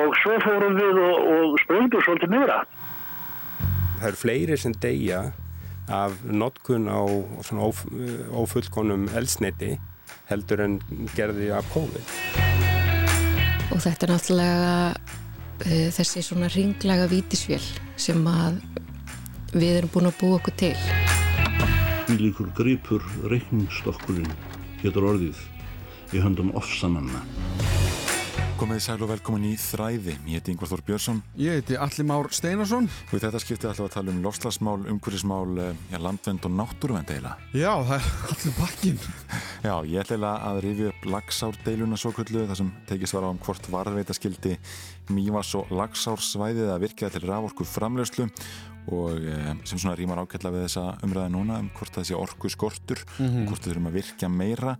[0.00, 2.60] og svo fórum við og, og sprengdum svolítið meira.
[4.00, 5.22] Það eru fleiri sem deyja
[5.92, 7.00] af notkun á
[8.40, 9.74] ófullkonum elsniti
[10.30, 10.78] heldur en
[11.16, 12.12] gerði af COVID.
[13.74, 17.64] Og þetta er náttúrulega uh, þessi svona ringlega vítisvél
[17.96, 18.60] sem að
[19.54, 20.74] við erum búin að búa okkur til.
[22.12, 24.32] Ílíkur gripur reikningstokkurinn
[24.82, 25.40] getur orðið
[26.14, 27.24] í höndum ofsamanna.
[28.54, 30.12] Komið sæl og velkomin í Þræði.
[30.30, 31.16] Ég heiti Yngvar Þór Björnsson.
[31.42, 32.86] Ég heiti Alli Már Steinarsson.
[33.10, 37.34] Og þetta skiptið alltaf að tala um lofslagsmál, umhverfismál, eh, ja, landvend og náttúruvend eila.
[37.50, 38.98] Já, það er allir bakkin.
[39.64, 43.42] Já, ég ætla að rifja upp lagsárddeiluna svo kullu þar sem tekist var á um
[43.42, 44.58] hvort varðveita skildi
[45.10, 48.30] Mývas og lagsársvæðið að virkja til raforku framlegslu
[48.92, 52.50] og eh, sem svona rýmar ákveðla við þessa umræða núna um hvort það sé orku
[52.52, 53.46] skortur mm -hmm.
[53.48, 54.76] hvort við þurfum að virkja meira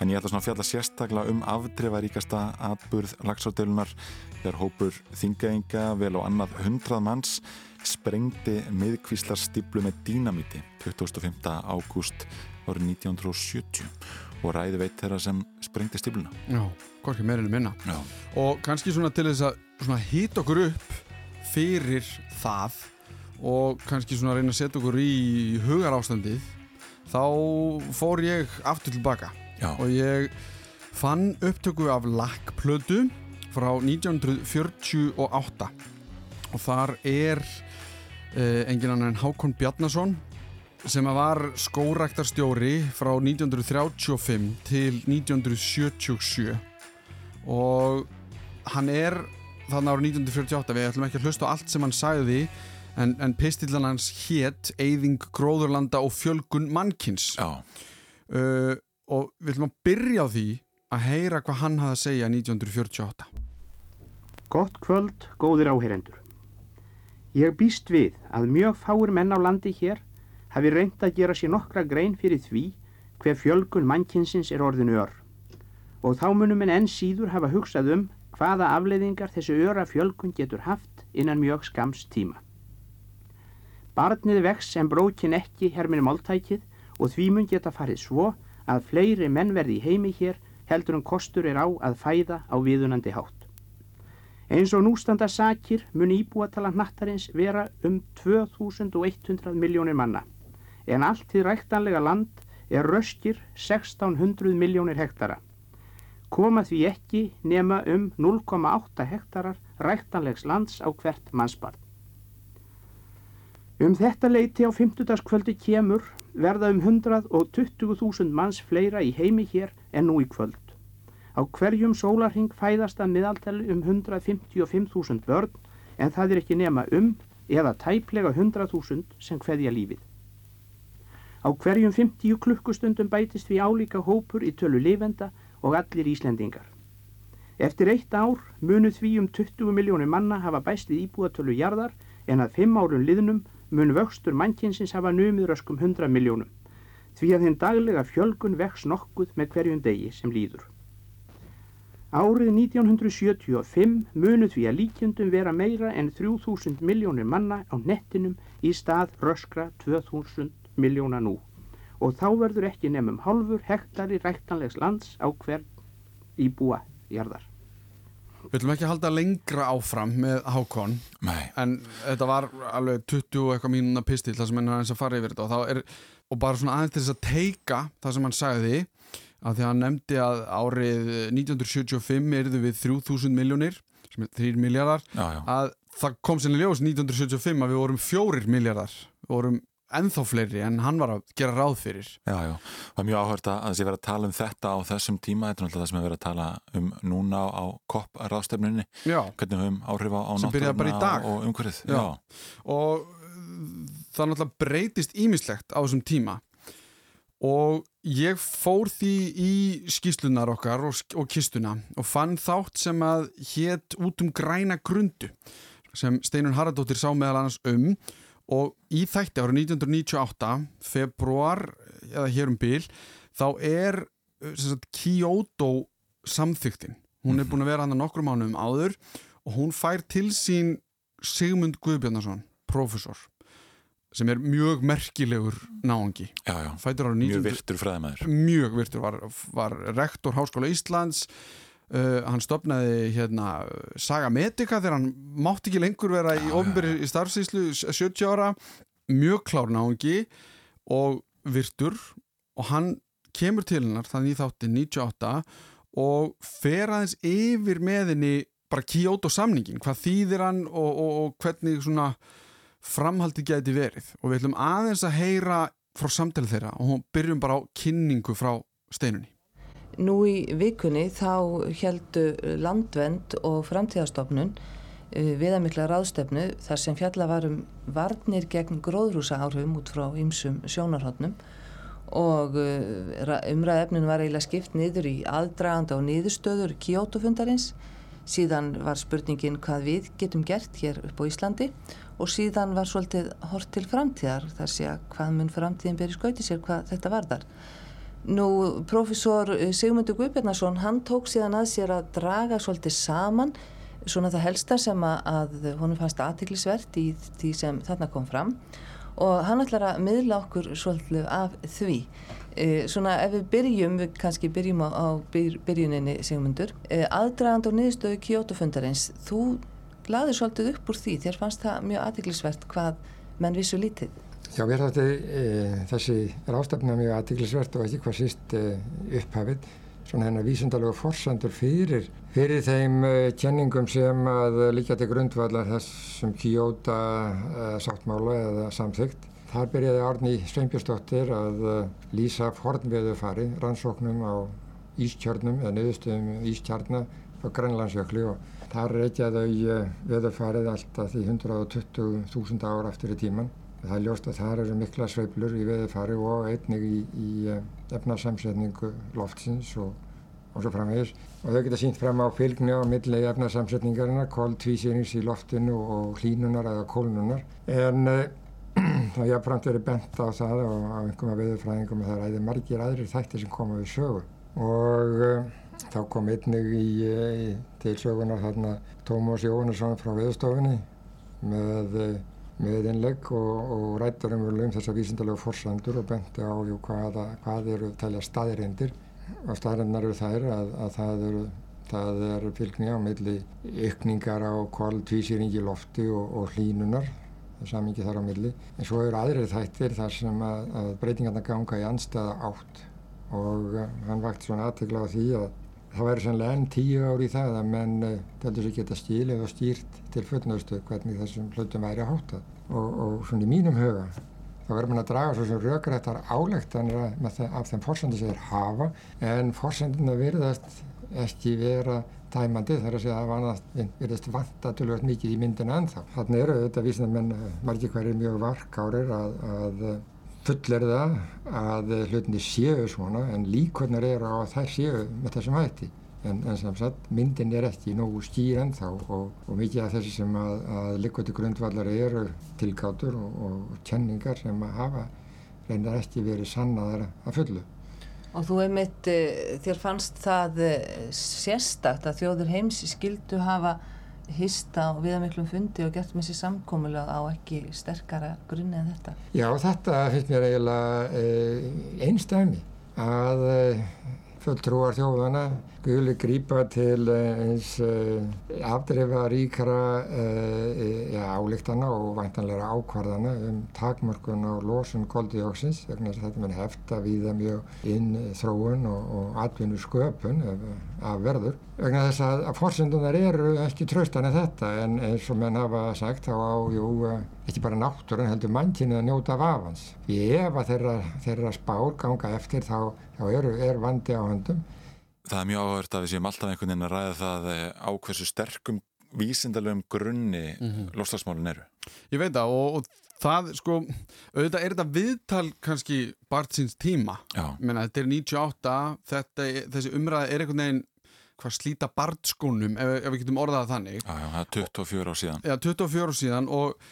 [0.00, 3.88] en ég ætla svona að fjalla sérstaklega um afdreifaríkasta atburð lagsárdelunar
[4.42, 7.40] þegar hópur þingaenga vel og annað hundrað manns
[7.84, 11.46] sprengdi miðkvíslarstiblu með dínamíti 25.
[11.64, 12.26] ágúst
[12.66, 13.86] árið 1970
[14.42, 16.62] og ræði veit þeirra sem sprengdi stibluna Já,
[17.02, 17.96] hvorki meirinu minna Já.
[18.36, 20.92] og kannski svona til þess að hýta okkur upp
[21.54, 22.04] fyrir
[22.42, 22.95] það
[23.42, 25.12] og kannski svona að reyna að setja okkur í
[25.66, 26.40] hugar ástandið
[27.10, 27.22] þá
[27.94, 29.30] fór ég aftur tilbaka.
[29.56, 29.72] Já.
[29.80, 30.28] og ég
[30.92, 33.06] fann upptöku af lakkplötu
[33.54, 35.68] frá 1948
[36.52, 37.40] og þar er
[38.36, 40.16] eh, engin annar en Hákon Bjarnason
[40.86, 46.52] sem var skóræktarstjóri frá 1935 til 1977
[47.48, 48.04] og
[48.74, 49.16] hann er
[49.70, 52.44] þannig árið 1948 við ætlum ekki að hlusta á allt sem hann sagði
[52.96, 57.34] en, en pistillan hans hétt Eyðing, gróðurlanda og fjölgun mannkins.
[57.38, 58.74] Uh,
[59.06, 60.46] og við ætlum að byrja á því
[60.96, 63.26] að heyra hvað hann hafði að segja 1948
[64.50, 66.18] Gott kvöld, góðir áheyrendur.
[67.34, 69.98] Ég býst við að mjög fáir menn á landi hér
[70.54, 72.64] hafi reynd að gera sér nokkra grein fyrir því
[73.22, 75.12] hver fjölgun mannkinsins er orðinu ör.
[76.06, 78.06] Og þá munum en enn síður hafa hugsað um
[78.38, 82.38] hvaða afleiðingar þessu öra fjölgun getur haft innan mjög skams tíma.
[83.96, 86.60] Barnið vex sem brókin ekki herminu máltækið
[87.00, 88.26] og því mun geta farið svo
[88.68, 90.36] að fleiri menn verði í heimi hér
[90.68, 93.46] heldur en kostur er á að fæða á viðunandi hátt.
[94.52, 100.22] Eins og nústanda sakir mun íbúatala nattarins vera um 2100 miljónir manna
[100.86, 105.40] en allt því ræktanlega land er röskir 1600 miljónir hektara.
[106.30, 111.85] Koma því ekki nema um 0,8 hektarar ræktanlegs lands á hvert mannsbarn.
[113.76, 115.20] Um þetta leiti á 50.
[115.20, 116.00] kvöldi kemur
[116.32, 120.56] verða um 120.000 manns fleira í heimi hér en nú í kvöld.
[121.36, 125.52] Á hverjum sólarhing fæðast að miðaltali um 155.000 börn
[125.98, 127.10] en það er ekki nema um
[127.52, 130.00] eða tæplega 100.000 sem hveðja lífið.
[131.44, 135.28] Á hverjum 50 klukkustundum bætist við álíka hópur í tölu lifenda
[135.60, 136.64] og allir Íslendingar.
[137.60, 141.92] Eftir eitt ár munu því um 20 miljónir manna hafa bæst við íbúatölu jarðar
[142.26, 146.50] en að 5 árun liðnum mun vöxtur mannkynsins hafa numið röskum 100 miljónum
[147.18, 150.66] því að þinn daglega fjölgun vex nokkuð með hverjum degi sem líður.
[152.12, 158.72] Árið 1975 munu því að líkjöndum vera meira en 3000 miljónir manna á nettinum í
[158.76, 161.34] stað röskra 2000 miljóna nú
[162.00, 165.64] og þá verður ekki nefnum hálfur hektari ræktanlegs lands á hvern
[166.36, 167.55] íbúa jarðar.
[168.46, 171.46] Við ætlum ekki halda lengra áfram með Hákon Nei.
[171.58, 175.20] en þetta var alveg 20 eitthvað mínuna pistil það sem hann er eins að fara
[175.20, 175.82] yfir þetta og, er,
[176.30, 178.76] og bara svona aðeins til þess að teika það sem hann sagði
[179.46, 183.80] að því að hann nefndi að árið 1975 erðu við 3000 miljónir
[184.12, 188.92] sem er 3 miljardar að það kom sinni ljós 1975 að við vorum 4 miljardar
[188.96, 189.60] við vorum
[189.94, 192.08] ennþá fleiri en hann var að gera ráð fyrir.
[192.26, 192.54] Já, já,
[192.94, 195.62] það er mjög áhört að þessi verið að tala um þetta á þessum tíma, þetta
[195.62, 196.48] er náttúrulega það sem við verið að tala
[196.80, 201.78] um núna á kopp ráðstefnunni hvernig við höfum áhrif á náttúruna og umhverfið.
[201.86, 201.96] Já.
[201.96, 202.06] Já.
[202.64, 203.06] og
[204.16, 206.40] það náttúrulega breytist ímislegt á þessum tíma.
[207.44, 209.52] Og ég fór því í
[209.92, 215.28] skýslunar okkar og, og kistuna og fann þátt sem að hétt út um græna grundu
[215.96, 217.92] sem Steinun Haraldóttir sá meðal annars um.
[217.92, 220.50] og í þætti árið 1998
[220.86, 221.64] februar,
[222.12, 222.82] eða hér um bil
[223.36, 224.02] þá er
[224.54, 225.88] sagt, Kyoto
[226.26, 226.96] samþyktin
[227.26, 228.94] hún er búin að vera hann að nokkru mánum áður
[229.46, 230.76] og hún fær til sín
[231.24, 233.18] Sigmund Guðbjarnason, profesor
[234.16, 236.28] sem er mjög merkilegur náangi
[237.18, 239.18] mjög virtur fræðimæður mjög virtur, var,
[239.56, 241.26] var rektor Háskóla Íslands
[241.86, 243.60] Uh, hann stopnaði hérna
[243.94, 248.48] Saga Medica þegar hann mátti ekki lengur vera í ofnbyrju í starfsýslu 70 ára,
[249.06, 250.24] mjög klár náðungi
[250.90, 251.94] og virtur
[252.58, 252.88] og hann
[253.36, 255.30] kemur til hennar þannig í þátti 98
[256.02, 258.34] og fer aðeins yfir með henni
[258.66, 262.08] bara Kyoto samningin, hvað þýðir hann og, og, og hvernig svona
[262.82, 264.10] framhaldi gæti verið.
[264.22, 265.62] Og við ætlum aðeins að heyra
[265.96, 268.56] frá samtali þeirra og byrjum bara á kynningu frá
[268.90, 269.35] steinunni
[269.96, 272.24] Nú í vikunni þá heldu
[272.60, 274.50] landvend og framtíðastofnun
[275.16, 281.32] eh, viðamikla ráðstefnu þar sem fjalla varum varnir gegn gróðrúsa áhrifum út frá ymsum sjónarhóttnum
[282.12, 287.70] og eh, umræðefnin var eiginlega skipt niður í aðdraganda og niðurstöður Kyoto-fundarins.
[288.28, 291.70] Síðan var spurningin hvað við getum gert hér upp á Íslandi.
[292.20, 296.44] Og síðan var svolítið hort til framtíðar þar sé að hvað mun framtíðin beri skauti
[296.44, 297.48] sér hvað þetta varðar
[298.26, 303.52] Nú, profesor eh, Sigmundur Guðbjarnason, hann tók síðan að sér að draga svolítið saman
[304.06, 307.08] svona það helsta sem að honum fannst aðtiklisvert í
[307.38, 308.52] því sem þarna kom fram
[309.16, 312.00] og hann ætlar að miðla okkur svolítið af því.
[312.56, 317.70] E, svona ef við byrjum, við kannski byrjum á, á byr, byrjuninni Sigmundur, e, aðdragand
[317.70, 319.56] og niðurstöðu Kyoto-fundarins, þú
[320.12, 323.02] laður svolítið upp úr því, þér fannst það mjög aðtiklisvert hvað
[323.40, 324.25] menn vissu lítið.
[324.54, 325.42] Já, mér þátti e,
[325.90, 326.14] þessi
[326.46, 328.62] rástafna mjög aðtiklisvert og ekki hvað síst e,
[329.18, 329.66] upphafið
[330.06, 336.34] svona hennar vísundalega forsandur fyrir, fyrir þeim e, kenningum sem að líka til grundvallar þessum
[336.38, 339.26] Kyoto e, sáttmála eða samþygt.
[339.50, 341.76] Þar byrjaði Árni Sveinbjörnsdóttir að e,
[342.18, 344.34] lýsa fornveðufari, rannsóknum á
[345.02, 347.06] ískjörnum eða niðurstöðum ískjarnar
[347.42, 353.50] á Grænlandsjökli og þar reykjaði e, veðufarið alltaf því 120.000 ára eftir í tíman
[353.82, 357.62] Það er ljóst að það eru mikla sveiblur í veðurfari og einnig í, í eh,
[357.94, 359.92] efnarsamsetningu loftsins og,
[360.54, 361.12] og svo framvegis.
[361.44, 366.70] Og þau geta sínt fram á fylgni á milli efnarsamsetningarina, kóltvísýrings í loftinu og hlínunar
[366.72, 367.44] eða kólnunar.
[367.70, 368.24] En uh,
[369.14, 372.84] það er jáfnframt verið bent á það og á einhverjum veðurfræðingum að það æðið margir
[372.88, 374.24] aðrir þættir sem koma við sögu.
[374.56, 375.50] Og uh,
[375.92, 377.50] þá kom einnig í, í,
[377.84, 380.80] til sögunar þarna Tómas Jóhannesson frá veðurstofinni
[381.46, 382.00] með
[382.62, 387.26] með innlegg og, og rættar umverulega um þessa vísindalega forsandur og benti á jú, hvaða,
[387.44, 388.94] hvað eru talja staðirindir
[389.44, 391.44] og staðirinnar eru þær að, að það eru
[391.86, 393.36] það er fylgni á milli
[393.90, 397.06] ykningar á kval tvísýringi lofti og, og hlínunar
[397.64, 398.52] samingi þar á milli.
[398.76, 402.82] En svo eru aðrir þættir þar sem að, að breytingarna ganga í anstæða átt.
[403.36, 405.46] Og uh, hann vakti svona aðtegla á því að
[405.96, 407.96] það væri sannlega enn tíu ári í það að menn
[408.42, 412.40] teldur eh, sér geta stílið og stýrt til fullnöðstu hvernig þessum hlutum væri að háta
[412.70, 414.08] og, og svona í mínum huga
[414.66, 417.00] þá verður mann að draga svo sem rökrættar álektanir
[417.46, 418.90] af þeim fórsöndu sem þeir hafa
[419.32, 420.82] en fórsönduna virðast
[421.22, 422.00] ekki vera
[422.34, 426.02] tæmandi þar að segja að það verðist vanta tölvöld mikið í myndina ennþá.
[426.16, 427.32] Þannig eru þetta vísna menn
[427.66, 429.84] margir hverjir mjög varkárir að, að
[430.46, 431.14] full er það
[431.60, 435.88] að hlutinni séu svona en líkurnar eru á að þær séu með þessum hætti
[436.26, 440.12] en, en sem sagt myndin er ekki nógu skýr ennþá og, og mikið af þessi
[440.18, 442.26] sem að, að liggvöldi grundvallar eru
[442.60, 445.06] tilgátur og, og kenningar sem að hafa
[445.68, 447.64] reyndar ekki verið sannaðar að fullu.
[448.36, 453.78] Og þú einmitt, eh, þér fannst það eh, sérstakt að þjóður heims skildu hafa
[454.34, 459.14] hýsta og viðamiklum fundi og gert með sér samkómulega á ekki sterkara grunni en þetta?
[459.36, 461.24] Já, þetta finnst mér eiginlega e,
[462.08, 462.60] einstæmi
[463.02, 463.60] að e,
[464.42, 465.46] fulltrúar þjóðana
[465.86, 467.68] skuli grípa til eh, eins
[468.66, 469.82] afdreifa ríkara
[471.14, 476.56] ja, álíktana og væntanlega ákvarðana um takmörkun á losun koldíóksins vegna þess að þetta mun
[476.58, 480.42] hefta við það mjög inn þróun og, og atvinnu sköpun
[481.06, 485.38] af verður vegna þess að, að fórsöndunar eru ekki traustan en þetta en eins og
[485.38, 486.86] menn hafa sagt þá á, jú,
[487.46, 489.82] ekki bara náttúrun heldur mannkynið að njóta af afans.
[490.08, 490.94] Ef að þeirra,
[491.26, 492.78] þeirra spár ganga eftir þá,
[493.18, 494.64] þá eru, er vandi á höndum.
[495.26, 497.90] Það er mjög áhört að við séum alltaf einhvern veginn að ræða það eh, á
[498.06, 498.82] hversu sterkum
[499.16, 500.94] vísindalegum grunni mm -hmm.
[500.98, 501.64] lofslagsmálun eru.
[502.12, 502.84] Ég veit það og, og
[503.22, 503.78] það sko,
[504.34, 505.98] auðvitað er þetta viðtal kannski
[506.30, 507.16] bart síns tíma.
[507.58, 508.76] Menna, þetta er 98,
[509.12, 510.84] þetta, þessi umræða er einhvern veginn
[511.36, 513.98] hvað slíta barnskónum ef, ef við getum orðað þannig.
[514.00, 515.42] Já, já, það er 24 ár síðan.
[515.44, 516.86] Já, 24 ár síðan og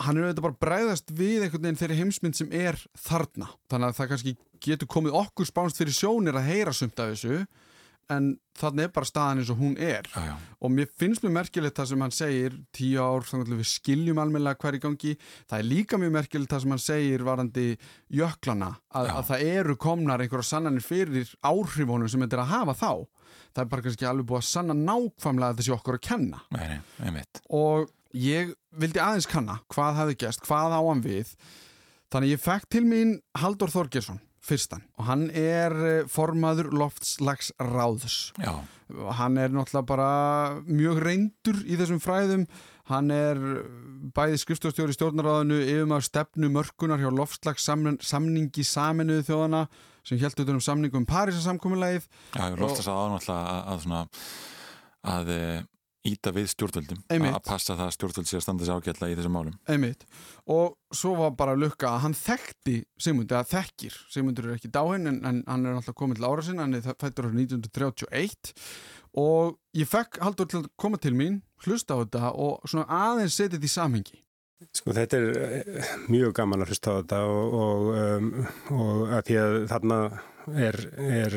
[0.00, 3.50] hann er auðvitað bara bræðast við einhvern veginn þeirri heimsmynd sem er þarna.
[3.70, 7.44] Þannig að það kannski getur komið okkur spánst fyrir sjónir að heyra sumt af þessu
[8.10, 10.08] en þannig er bara staðan eins og hún er.
[10.10, 10.32] Já, já.
[10.58, 14.20] og mér finnst mjög merkilegt það sem hann segir tíu ár, þannig að við skiljum
[14.22, 15.14] almennilega hverju gangi,
[15.50, 17.66] það er líka mjög merkilegt það sem hann segir varandi
[18.20, 22.76] jöklana að, að það eru komnar einhverja sannanir fyrir áhrifunum sem þetta er að hafa
[22.80, 22.92] þá.
[23.54, 26.44] Það er bara kannski alveg búið að sanna nákvæmlega þessi okkur að kenna.
[26.54, 31.34] Nei, nei, og ég vildi aðeins kanna hvað hefði gæst, hvað á hann við.
[32.10, 38.32] Þannig ég fekk til mín Haldur Þorgesson fyrstan og hann er eh, formaður loftslags ráðs
[38.40, 38.54] Já.
[39.18, 40.10] hann er náttúrulega bara
[40.64, 42.46] mjög reyndur í þessum fræðum.
[42.90, 43.38] Hann er
[44.16, 49.66] bæði skrifstofstjóri í stjórnaráðinu yfir maður stefnu mörkunar hjá loftslags samningi saminuðu þjóðana
[50.02, 54.24] sem heldur um samningum Parísasamkominlægið Já, ég lofst þess að aðnáttúrulega að, að, að,
[55.12, 55.60] að eh,
[56.06, 57.34] íta við stjórnvöldum Einmitt.
[57.36, 60.06] að passa það að stjórnvöld sé að standa sér ágætla í þessum málum Einmitt.
[60.48, 65.10] og svo var bara lukka að hann þekkti Sigmundi, að þekkir Sigmundur er ekki dáinn
[65.10, 68.54] en, en hann er alltaf komið til ára sinna hann er fættur á 1931
[69.20, 73.36] og ég fekk haldur til að koma til mín hlusta á þetta og svona aðeins
[73.36, 74.20] setja þetta í samhengi
[74.76, 78.28] Sko þetta er eh, mjög gaman að hlusta á þetta og, og, um,
[78.76, 79.98] og að því að þarna
[80.66, 81.36] er, er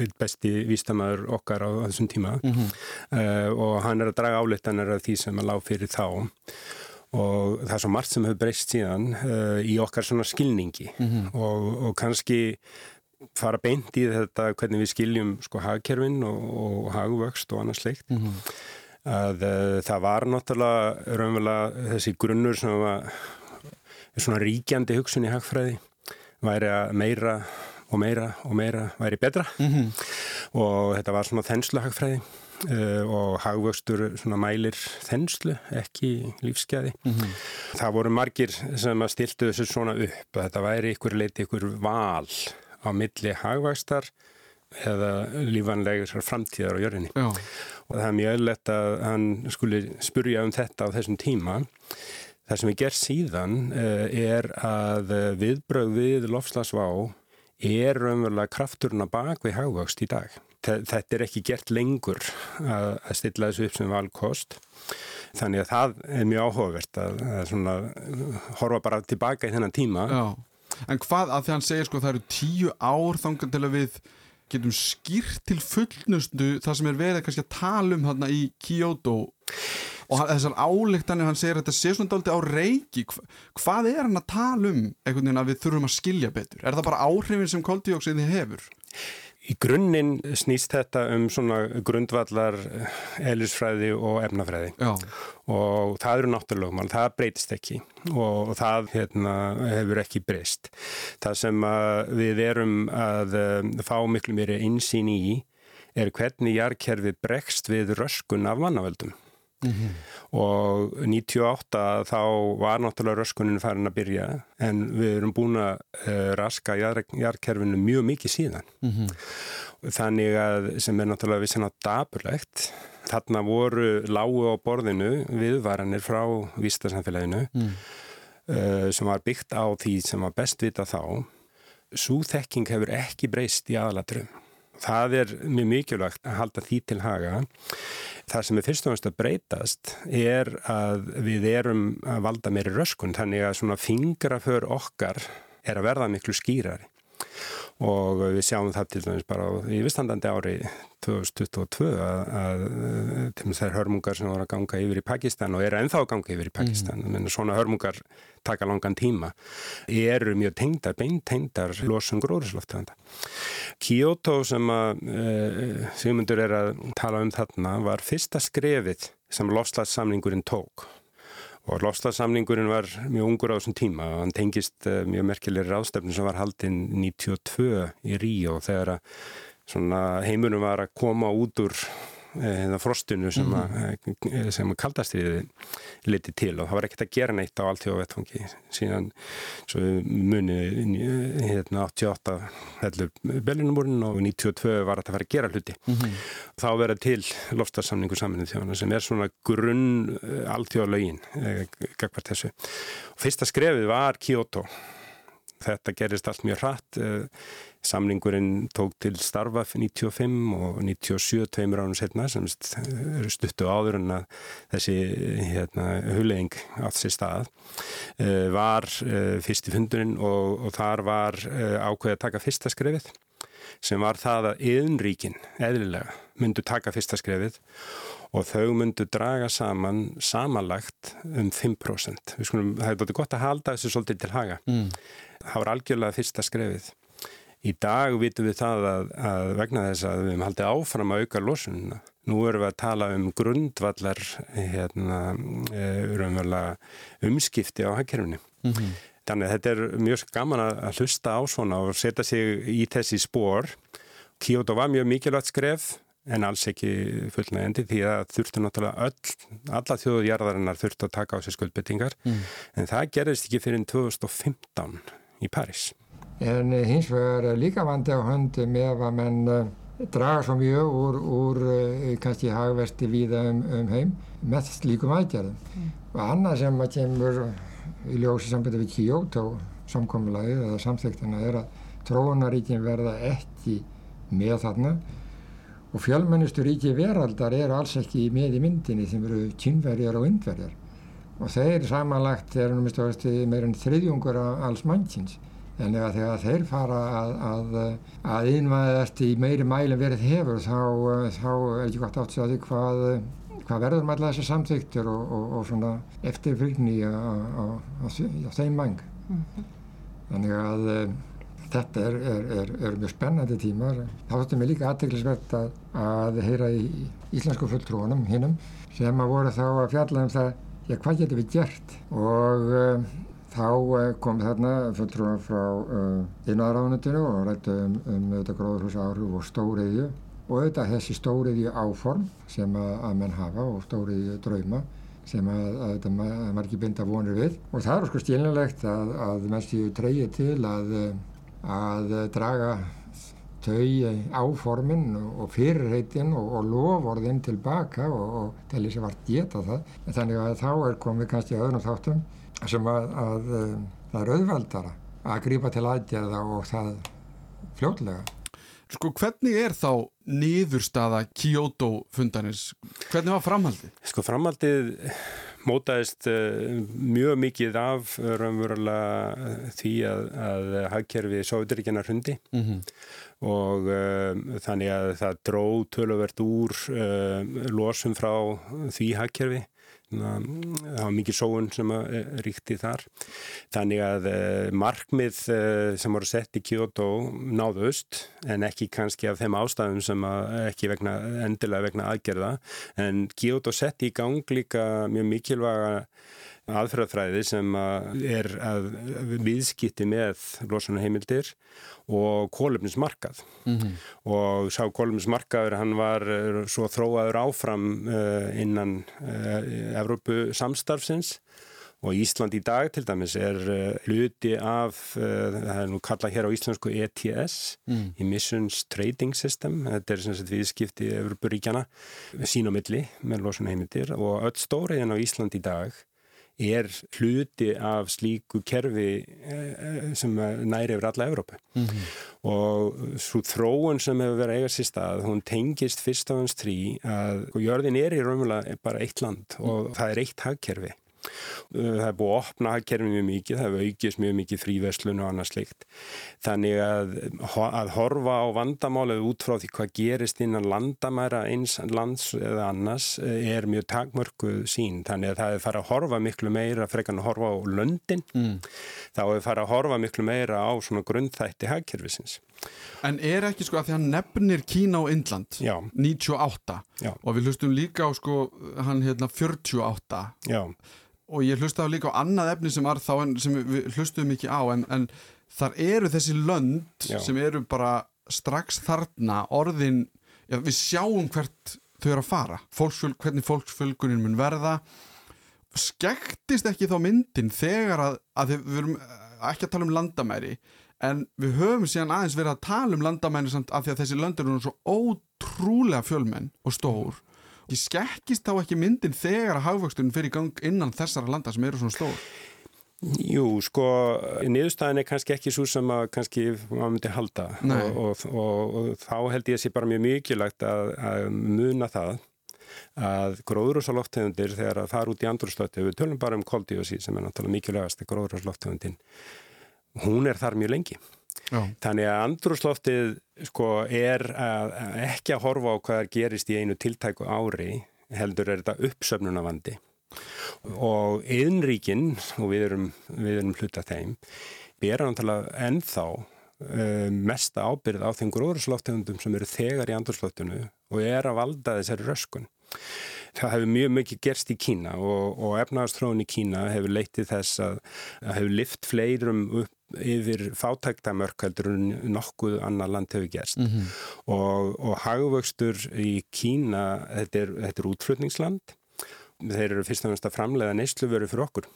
[0.00, 2.38] einn besti vístamæður okkar á þessum tíma.
[2.40, 2.72] Mm -hmm.
[3.20, 6.06] uh, og hann er að draga álitanar af því sem að lág fyrir þá.
[7.16, 10.90] Og það er svo margt sem hefur breyst síðan uh, í okkar svona skilningi.
[10.98, 11.34] Mm -hmm.
[11.34, 12.58] og, og kannski
[13.36, 18.16] fara beint í þetta hvernig við skiljum sko hagkerfin og hagvöxt og annars sleikt mm
[18.16, 18.75] -hmm
[19.06, 23.10] að uh, það var náttúrulega raunverulega þessi grunnur sem var
[24.16, 25.76] svona ríkjandi hugsun í hagfræði
[26.44, 27.36] væri að meira
[27.86, 29.86] og meira og meira væri betra mm -hmm.
[30.58, 32.20] og þetta var svona þenslu hagfræði
[32.64, 36.92] uh, og hagvöxtur svona mælir þenslu, ekki lífsgæði.
[37.04, 37.34] Mm -hmm.
[37.78, 41.68] Það voru margir sem að stiltu þessu svona upp að þetta væri ykkur leiti ykkur
[41.80, 42.28] val
[42.84, 44.10] á milli hagvöxtar
[44.86, 45.10] eða
[45.46, 47.10] lífanlegur framtíðar á jörðinni.
[47.14, 47.30] Já
[47.86, 51.60] og það er mjög öllett að hann skuli spurja um þetta á þessum tíma.
[52.46, 56.86] Það sem við gerð síðan eh, er að viðbröð við lofslagsvá
[57.66, 60.34] er raunverulega krafturna bak við hagvöxt í dag.
[60.66, 62.18] Þetta er ekki gert lengur
[62.58, 64.56] að stilla þessu upp sem valkost.
[65.38, 67.52] Þannig að það er mjög áhugavert að, að
[68.60, 70.06] horfa bara tilbaka í þennan tíma.
[70.10, 70.24] Já.
[70.90, 74.00] En hvað að því hann segir sko það eru tíu ár þangan til að við
[74.52, 79.16] getum skýrt til fullnustu það sem er verið kannski að tala um þarna í Kyoto
[80.06, 84.20] og þessar álíktanir hann segir að þetta sé svona daldi á reiki hvað er hann
[84.20, 87.50] að tala um einhvern veginn að við þurfum að skilja betur er það bara áhrifin
[87.50, 88.62] sem koldioksiði hefur?
[89.46, 92.56] Í grunninn snýst þetta um svona grundvallar
[93.22, 94.92] elisfræði og efnafræði Já.
[95.52, 99.34] og það eru náttúrulega, það breytist ekki og það hérna,
[99.70, 100.72] hefur ekki breyst.
[101.22, 101.68] Það sem
[102.22, 105.20] við erum að eh, fá miklu mér einsýn í
[105.96, 109.14] er hvernig jarðkerfi bregst við röskun af mannavöldum.
[109.64, 109.92] Mm -hmm.
[110.36, 112.20] og 98 þá
[112.60, 114.26] var náttúrulega röskunin farin að byrja
[114.60, 119.08] en við erum búin að uh, raska jarðkerfinu mjög mikið síðan mm -hmm.
[119.90, 122.72] þannig að sem er náttúrulega vissin á daburlegt
[123.08, 126.22] þarna voru lágu á borðinu viðvaranir frá
[126.56, 127.72] vístasamfélaginu mm.
[128.48, 131.24] uh, sem var byggt á því sem var best vita þá
[131.94, 134.28] svo þekking hefur ekki breyst í aðalatrum
[134.82, 137.40] Það er mjög mikilvægt að halda því til haga.
[138.26, 142.74] Það sem er fyrst og náttúrulega að breytast er að við erum að valda meiri
[142.74, 145.22] röskun þannig að svona fingraför okkar
[145.66, 146.90] er að verða miklu skýrari
[147.84, 150.54] og við sjáum það til dæmis bara í vistandandi ári
[151.04, 152.62] 2022 að, að
[153.36, 156.08] til þess að hörmungar sem voru að ganga yfir í Pakistan og eru ennþá að
[156.14, 157.02] ganga yfir í Pakistan.
[157.04, 157.12] Mm.
[157.12, 158.00] menn svona hörmungar
[158.46, 159.32] taka langan tíma.
[159.90, 162.96] Eru mjög tengdar, beintengdar losun gróðurslofteganda
[163.82, 165.24] Kyoto sem að e,
[166.00, 170.86] Sigmundur er að tala um þarna var fyrsta skrefið sem lofslagssamningurinn tók
[171.66, 176.14] og lofslagssamningurinn var mjög ungur á þessum tíma og hann tengist uh, mjög merkilegri ráðstefni
[176.14, 177.66] sem var haldinn 92
[178.06, 181.74] í Ríó þegar að heimunum var að koma út úr
[182.40, 184.50] uh, frostinu sem, mm -hmm.
[184.50, 185.46] sem kaldastriði
[186.06, 189.10] liti til og það var ekkert að gera neitt á allt hjá vettfangi síðan
[190.04, 190.58] muni
[191.46, 192.38] hérna 88
[192.80, 196.12] hellur Berlinumúrin og 92 var að það fara að gera hluti mm -hmm.
[196.56, 201.66] þá verða til lofstafsamningu saminnið þjóðana sem er svona grunn allþjóðalögin eh,
[201.98, 204.66] gagvart þessu og fyrsta skrefið var Kyoto
[205.64, 207.48] þetta gerist allt mjög hratt eh,
[207.86, 212.48] Samlingurinn tók til starfa 95 og 97 tveimur ánum setna sem
[213.20, 214.24] eru stuttu áður en að
[214.74, 214.96] þessi
[215.52, 215.84] hérna,
[216.16, 216.50] huleng
[216.82, 217.52] átt sér stað
[218.50, 218.88] var
[219.46, 223.06] fyrst í fundurinn og, og þar var uh, ákveð að taka fyrsta skrefið
[223.84, 227.58] sem var það að yðnríkin, eðlilega, myndu taka fyrsta skrefið
[228.36, 232.36] og þau myndu draga saman samanlagt um 5%.
[232.44, 234.58] Skulum, það er búin gott að halda þessu svolítið til haga.
[234.68, 234.90] Mm.
[235.42, 236.92] Það var algjörlega fyrsta skrefið.
[237.66, 241.24] Í dag vitum við það að, að vegna þess að við hefum haldið áfram að
[241.24, 241.98] auka losununa.
[242.26, 244.22] Nú erum við að tala um grundvallar
[244.54, 245.18] hérna,
[245.74, 246.72] eh,
[247.26, 248.38] umskipti á hagkerfni.
[248.62, 248.96] Mm -hmm.
[249.26, 253.18] Þannig að þetta er mjög gaman að hlusta á svona og setja sig í þessi
[253.18, 253.74] spór.
[254.38, 256.90] Kyoto var mjög mikilvægt skref en alls ekki
[257.34, 259.34] fullnægandi því að þurftu náttúrulega öll,
[259.78, 262.40] alla þjóðjarðarinnar þurftu að taka á sér skuldbettingar mm.
[262.74, 264.98] en það gerðist ekki fyrir 2015
[265.42, 265.90] í París.
[266.40, 269.70] En hins vegar líka vandi á höndi með að menn eh,
[270.12, 274.12] draga svo mjög úr, úr eh, kannski hagversti víða um, um heim
[274.42, 275.56] með slíkum aðgerðum.
[275.74, 275.94] Mm.
[276.12, 277.40] Og annað sem að kemur
[278.12, 279.46] í ljósi sambandi við Kyoto
[279.90, 283.80] samkomlaðið eða samþektina er að tróunaríkin verða ekki
[284.36, 284.96] með þarna
[285.92, 290.74] og fjölmennustu ríki veraldar eru alls ekki með í myndinni sem eru kynverjar og undverjar
[291.36, 295.36] og þeir samanlagt er meira en þriðjungur af alls mannsins
[295.76, 297.74] en ef þegar þeir fara að, að,
[298.36, 300.78] að innvæðast í meiri mælum verið hefur þá,
[301.36, 303.02] þá er ekki gott átt að því hvað,
[303.66, 305.92] hvað verður með alltaf þessar samþyktur og, og, og svona
[306.32, 307.64] eftirfylgni á,
[308.56, 309.00] þeim mang.
[309.28, 309.72] Mm -hmm.
[310.30, 310.88] Þannig að
[311.70, 314.00] þetta er, er, er, er mjög spennandi tímar.
[314.28, 315.70] Það fóttum við líka aðteglisvert að,
[316.06, 316.86] að heyra í
[317.36, 318.56] íslensku fulltrúanum hinnum
[318.96, 320.52] sem að voru þá að fjalla um það,
[320.86, 321.96] já hvað getur við gert?
[322.14, 322.66] Og
[323.56, 323.68] þá
[324.00, 330.10] eh, kom þarna fulltrúan frá uh, og rætti um, um þetta gróðurhúsa áhrif og stóriðju.
[330.46, 334.82] Og auðvitað þessi stóriðju áform sem að, að menn hafa og stóriðju drauma
[335.26, 336.10] sem að, að þetta
[336.54, 337.56] margir binda vonir við.
[337.72, 340.94] Og það er sko stílinlegt að, að menn séu treyið til að,
[341.66, 342.76] að draga
[343.66, 349.64] þau áformin og fyrirreitin og, og lofórðin tilbaka og, og til þess að vart geta
[349.66, 352.22] það en þannig að þá er komið kannski öðrum þáttum
[352.64, 354.94] sem að, að um, það er auðveldara
[355.26, 356.90] að grípa til aðgerða og það
[357.76, 358.24] fljóðlega.
[358.86, 359.90] Sko hvernig er þá
[360.30, 362.68] niðurstaða Kyoto fundanins?
[363.10, 363.90] Hvernig var framhaldið?
[364.06, 364.92] Sko framhaldið
[365.66, 372.78] mótaðist uh, mjög mikið af raunverulega því að, að hagkerfi Sovjetiríkina hrundi mm -hmm.
[373.44, 378.32] Og uh, þannig að það dró töluvert úr uh, losum frá
[378.94, 379.64] því hagkerfi.
[380.06, 380.44] Það
[381.00, 383.02] var mikið sóun sem eh, ríkti þar.
[383.74, 389.40] Þannig að eh, markmið eh, sem voru sett í Kyoto náðust en ekki kannski af
[389.40, 390.26] þeim ástæðum sem
[390.62, 391.16] ekki vegna,
[391.48, 392.52] endilega vegna aðgerða.
[393.02, 396.04] En Kyoto sett í gang líka mjög mikilvæga
[396.66, 398.88] aðferðafræði sem er að
[399.46, 401.52] viðskipti með losunarheimildir
[402.10, 403.92] og kólumnismarkað mm -hmm.
[404.24, 409.62] og sá kólumnismarkaður hann var eh, svo þróaður áfram uh, innan uh,
[410.00, 411.38] Evrópu samstarfsins
[412.02, 413.56] og Ísland í dag til dæmis er
[414.04, 418.12] hluti af, það er nú kallað hér á íslensku ETS, mm.
[418.20, 421.86] Emissions Trading System, þetta er sem sagt viðskipti Evrópuríkjana,
[422.44, 425.96] sín og milli með losunarheimildir og öll stóriðin á Ísland í dag
[426.58, 426.88] er
[427.18, 432.04] hluti af slíku kerfi eh, sem næri yfir alla Evrópu mm -hmm.
[432.42, 436.98] og svo þróun sem hefur verið eiga sér stað, hún tengist fyrst af hans trí
[437.04, 440.92] að jörðin er í raunverulega bara eitt land og það er eitt hagkerfi
[441.72, 445.30] Það er búið að opna hagkerfið mjög mikið, það hefur aukist mjög mikið fríverslun og
[445.30, 445.86] annað slikt.
[446.46, 447.14] Þannig að,
[447.66, 453.08] að horfa á vandamálið út frá því hvað gerist innan landamæra eins lands eða annars
[453.22, 455.02] er mjög takmörkuð sín.
[455.06, 458.56] Þannig að það er farið að horfa miklu meira, frekarn að horfa á löndin, mm.
[459.18, 462.38] þá er farið að horfa miklu meira á svona grundþætti hagkerfisins.
[463.06, 465.76] En er ekki sko að því hann nefnir Kína og Indland Já.
[465.94, 467.12] 98 Já.
[467.22, 468.46] og við hlustum líka á sko
[468.82, 470.62] hann hérna 48 Já.
[471.26, 474.62] Og ég hlusta á líka á annað efni sem þá sem við hlustum ekki á
[474.72, 475.08] en, en
[475.52, 480.06] þar eru þessi lönd sem eru bara strax þarna orðin,
[480.50, 482.60] við sjáum hvert þau eru að fara.
[482.74, 484.78] Fólksfjöl, hvernig fólksfölgunin mun verða.
[485.76, 488.98] Skektist ekki þá myndin þegar að, að við verum
[489.50, 490.54] ekki að tala um landamæri
[491.04, 494.18] en við höfum síðan aðeins verið að tala um landamæri samt af því að þessi
[494.20, 497.22] lönd eru svo ótrúlega fjölmenn og stór.
[497.66, 501.80] Ég skekkist þá ekki myndin þegar að hagvöxtunum fyrir gang innan þessara landa sem eru
[501.80, 502.20] svona stór?
[503.20, 503.86] Jú, sko,
[504.48, 507.48] niðurstæðin er kannski ekki svo sem að kannski maður myndi halda.
[507.66, 511.90] Og, og, og, og þá held ég að sé bara mjög mikilvægt að, að muna
[511.92, 512.14] það
[512.96, 517.26] að gróðrúsaloftegundir þegar að fara út í andrúrstötu, við tölum bara um koldíosí sem er
[517.26, 518.96] náttúrulega mikilvægast gróðrúsaloftegundin,
[520.04, 520.98] hún er þar mjög lengi.
[521.46, 521.60] Já.
[521.84, 523.10] Þannig að andrúsloftið
[523.46, 527.84] sko er að, að ekki að horfa á hvað gerist í einu tiltæku ári
[528.16, 529.76] heldur er þetta uppsöfnunavandi
[530.82, 534.14] og yðnríkin og við erum, við erum hluta þeim
[534.82, 541.02] bera náttúrulega ennþá uh, mesta ábyrð á þeim gróðurslóftegundum sem eru þegar í andurslóftinu og
[541.02, 542.48] er að valda þessari röskun.
[543.36, 547.60] Það hefur mjög mikið gerst í Kína og, og efnaðarstróðin í Kína hefur leytið þess
[547.64, 547.80] að,
[548.22, 551.70] að hefur lift fleirum upp yfir fátæktamörk heldur
[552.10, 553.58] nokkuð annar land hefur gerst.
[553.58, 553.92] Mm -hmm.
[554.26, 558.60] og, og hagvöxtur í Kína þetta er, þetta er útflutningsland.
[559.36, 561.66] Þeir eru fyrst og næst að framlega neysluveru fyrir okkur.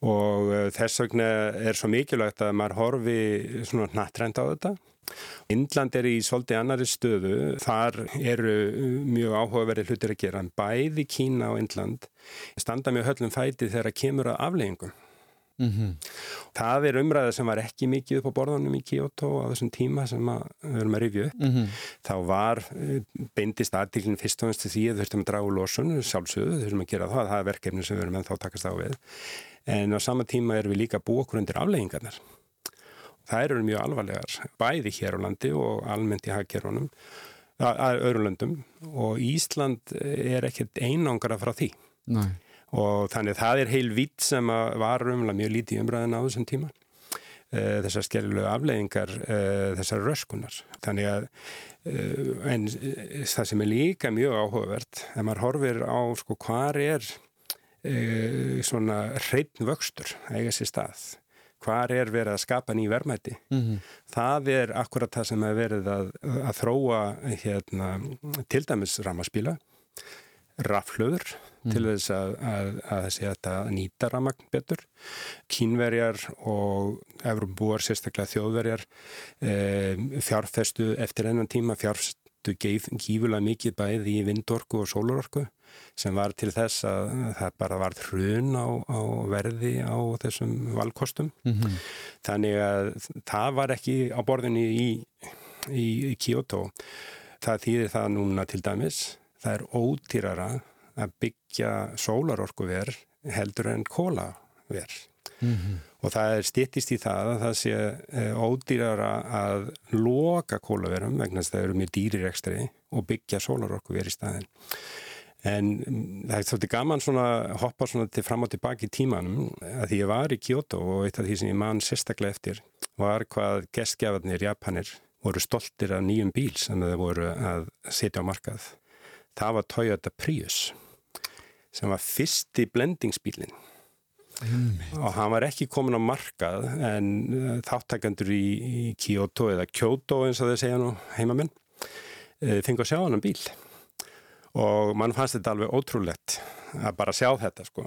[0.00, 1.24] Og uh, þess vegna
[1.56, 4.76] er svo mikilvægt að maður horfi svona nattrend á þetta.
[5.48, 8.54] Indland er í svolítið annari stöðu, þar eru
[9.08, 10.44] mjög áhugaverði hlutir að gera.
[10.60, 12.08] Bæði Kína og Indland
[12.60, 14.92] standa mjög höllum fæti þegar að kemur að afleggingum.
[15.58, 15.94] Mm -hmm.
[16.54, 20.06] Það er umræða sem var ekki mikið upp á borðanum í Kyoto á þessum tíma
[20.06, 20.22] sem
[20.62, 21.40] við erum að rifja upp.
[21.40, 21.66] Mm -hmm.
[22.08, 23.02] Þá var eh,
[23.34, 26.60] beindist aðtílinn fyrst og fyrst til því að við þurftum að draga úr losun, sjálfsögðu,
[26.62, 28.94] þurftum að gera það, það er verkefni sem við erum ennþá takast á við.
[29.66, 32.20] En á sama tíma erum við líka að búa okkur undir afleggingarnar.
[33.28, 36.88] Það eru mjög alvarlegar, bæði hér á landi og almennt í hagkerunum,
[37.58, 41.72] að öðrum löndum og Ísland er ekkert einangra frá því.
[42.06, 42.30] Nei.
[42.76, 46.68] Og þannig það er heil vitt sem var umlega mjög lítið umræðin á þessum tíma.
[47.48, 50.56] Eh, þessar skerjulegu afleggingar eh, þessar röskunar.
[50.84, 51.28] Þannig að
[51.88, 52.66] eh, en
[53.24, 57.08] það sem er líka mjög áhugavert, ef maður horfir á sko hvar er
[58.66, 58.96] svona
[59.30, 61.02] hreitn vöxtur eiga sér stað
[61.62, 63.78] hvar er verið að skapa ný verðmætti mm -hmm.
[64.12, 67.00] það er akkurat það sem er verið að, að þróa
[67.44, 67.88] hérna,
[68.50, 69.56] til dæmis ramaspíla
[70.58, 71.72] raflöður mm.
[71.74, 74.84] til þess að, að, að þessi að nýta ramagn betur
[75.50, 78.86] kínverjar og Evropabúar, sérstaklega þjóðverjar
[79.42, 79.52] e,
[80.24, 85.46] fjárfestu eftir ennan tíma fjárfestu gífulega mikið bæði í vindorku og sólurorku
[85.98, 91.32] sem var til þess að það bara var hrun á, á verði á þessum valkostum.
[91.44, 91.76] Mm -hmm.
[92.26, 92.90] Þannig að
[93.26, 94.88] það var ekki á borðinni í,
[95.68, 96.68] í, í Kyoto.
[97.44, 99.18] Það þýðir það núna til dæmis.
[99.42, 100.48] Það er ódýrara
[100.98, 102.92] að byggja sólarorkuver
[103.34, 104.92] heldur en kólaver.
[105.40, 105.76] Mm -hmm.
[106.02, 107.74] Og það er stýttist í það að það sé
[108.12, 113.40] eh, ódýrara að loka kólaverum vegna þess að það eru mjög dýrir ekstri og byggja
[113.40, 114.46] sólarorkuver í staðin.
[115.46, 117.26] En mm, það er svolítið gaman svona
[117.62, 121.04] hoppa svona til fram og tilbaki í tímanum að því ég var í Kyoto og
[121.06, 122.62] eitt af því sem ég man sérstaklega eftir
[122.98, 124.90] var hvað gestgjafarnir Japanir
[125.22, 128.74] voru stoltir af nýjum bíl sem þeir voru að setja á markað.
[129.38, 130.58] Það var Toyota Prius
[131.74, 133.52] sem var fyrsti blendingsbílinn
[134.46, 134.98] mm.
[135.00, 140.24] og hann var ekki komin á markað en uh, þáttakandur í, í Kyoto eða Kyoto
[140.26, 143.40] eins og þeir segja nú heimamenn uh, fengi að sjá hann um bíl.
[144.58, 146.38] Og mann fannst þetta alveg ótrúlegt
[146.78, 147.84] að bara sjá þetta sko.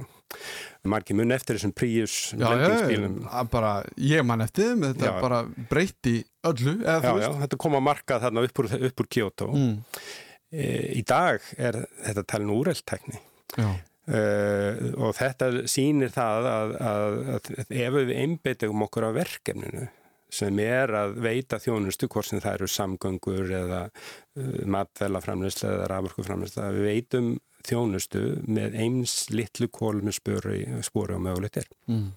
[0.89, 3.17] Margir mun eftir þessum príus lendingsbílum
[3.51, 5.15] bara ég mann eftir þeim þetta já.
[5.21, 6.15] bara breyti
[6.47, 9.49] öllu já, já, þetta kom að marka þarna upp úr, upp úr Kyoto.
[9.51, 9.75] Mm.
[10.53, 10.69] e,
[11.01, 13.19] í dag er þetta talin úreltekni
[13.59, 14.21] e,
[14.97, 19.87] og þetta sýnir það að, að, að ef við einbeitum okkur á verkefninu
[20.31, 26.69] sem er að veita þjónustu hvort sem það eru samgöngur eða uh, matvelaframlýsla eða rafurkuframlýsla
[26.77, 27.31] við veitum
[27.67, 31.67] þjónustu með eins litlu kól með spóri og mögulegt er.
[31.91, 32.09] Mm.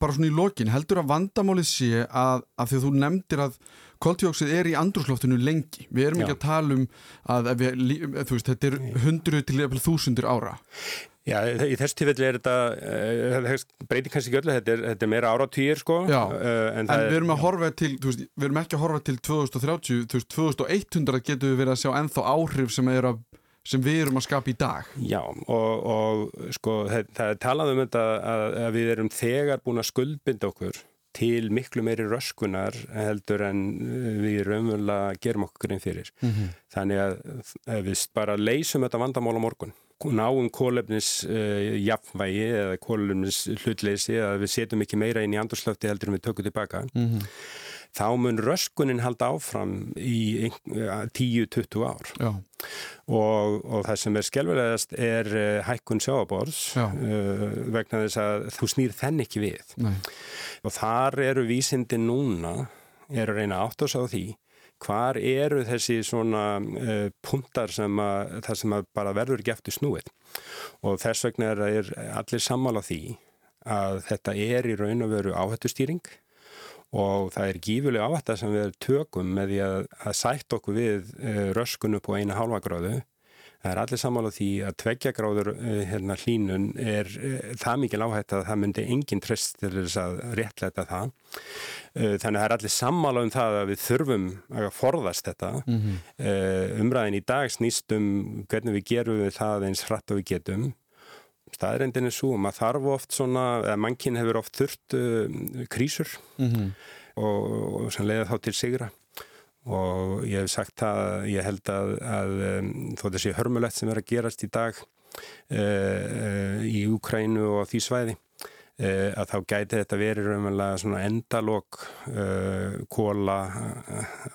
[0.00, 3.58] Bara svona í lokin, heldur að vandamálið sé að, að því að þú nefndir að
[4.04, 5.88] koltjóksið er í andrúsloftinu lengi.
[5.90, 6.26] Við erum Já.
[6.26, 6.86] ekki að tala um
[7.34, 10.54] að við, veist, þetta er hundru til þúsundur ára.
[11.24, 12.54] Já, í þessu tífelli er þetta,
[13.48, 16.02] uh, breytir kannski ekki öllu, þetta er, þetta er meira áratýr sko.
[16.10, 19.00] Já, uh, en, en við erum að horfa til, veist, við erum ekki að horfa
[19.06, 20.34] til 2030, þú veist,
[20.68, 23.22] 2100 getur við verið að sjá ennþá áhrif sem, að,
[23.72, 24.90] sem við erum að skapa í dag.
[25.00, 29.64] Já, og, og sko, það, það er talað um þetta að, að við erum þegar
[29.64, 30.84] búin að skuldbynda okkur
[31.14, 33.62] til miklu meiri röskunar heldur en
[34.24, 36.10] við raunverulega gerum okkur einn fyrir.
[36.20, 36.48] Mm -hmm.
[36.74, 39.74] Þannig að við bara leysum þetta vandamál á morgun
[40.04, 45.88] náum kólefnis uh, jafnvægi eða kólefnis hlutleysi að við setjum ekki meira inn í andurslöfti
[45.88, 47.28] heldur en við tökum tilbaka mm -hmm.
[47.94, 52.12] Þá mun röskunin halda áfram í 10-20 ár.
[52.24, 58.70] Og, og það sem er skjálfilegast er uh, hækkun sjáabors uh, vegna þess að þú
[58.72, 59.74] snýr þenn ekki við.
[59.84, 59.98] Nei.
[60.64, 62.54] og þar eru vísindi núna
[63.12, 64.24] er að reyna átt ás á því
[64.84, 70.10] hvar eru þessi svona uh, puntar sem að, það sem að bara verður eftir snúið.
[70.82, 73.02] Og þess vegna er, er allir sammála því
[73.64, 76.02] að þetta er í raun og veru áhættustýring
[76.94, 81.10] og það er gífuleg áhætta sem við tökum með því að, að sætt okkur við
[81.18, 83.00] uh, röskun upp á eina halva gráðu.
[83.64, 88.02] Það er allir samála því að tveggja gráður uh, hérna, hlínun er uh, það mikil
[88.06, 91.12] áhætta að það myndi engin trist til þess að réttleita það.
[91.94, 94.24] Þannig að það er allir sammála um það að við þurfum
[94.58, 95.50] að forðast þetta.
[95.62, 95.98] Mm -hmm.
[96.82, 98.08] Umræðin í dag snýst um
[98.50, 100.72] hvernig við gerum við það eins hratt og við getum
[101.54, 106.50] staðrendin er svo, maður þarf oft svona, eða mannkinn hefur oft þurft uh, krísur mm
[106.50, 106.74] -hmm.
[107.22, 108.90] og, og sem leiða þá til sigra
[109.64, 114.02] og ég hef sagt það, ég held að, að um, þó þessi hörmulegt sem er
[114.02, 118.20] að gerast í dag uh, uh, í Úkrænu og því svæði
[118.74, 121.76] að þá gæti þetta verið raunverulega svona endalók
[122.10, 123.36] uh, kóla,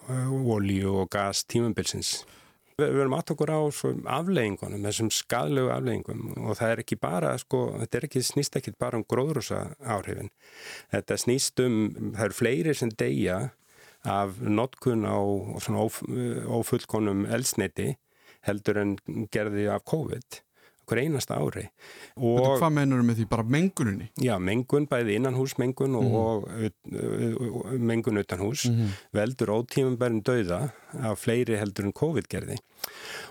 [0.08, 2.22] uh, og gas tímumbilsins
[2.80, 3.60] Við verum aðt okkur á
[4.16, 9.00] afleggingunum, þessum skadlegu afleggingum og það er ekki bara, sko, þetta ekki, snýst ekki bara
[9.00, 10.32] um gróðrúsa áhrifin.
[10.94, 11.80] Þetta snýst um,
[12.16, 13.40] það eru fleiri sem deyja
[14.08, 17.98] af notkun á ófullkonum elsniti
[18.48, 18.96] heldur en
[19.34, 20.40] gerði af COVID
[20.90, 21.68] hver einasta ári.
[22.18, 23.28] Og, hvað mennur með því?
[23.32, 24.10] Bara menguninni?
[24.20, 27.50] Já, mengun, bæði innanhúsmengun og, mm -hmm.
[27.50, 28.90] og mengun utanhús mm -hmm.
[29.14, 32.58] veldur ótímanbærin dauða af fleiri heldur en COVID gerði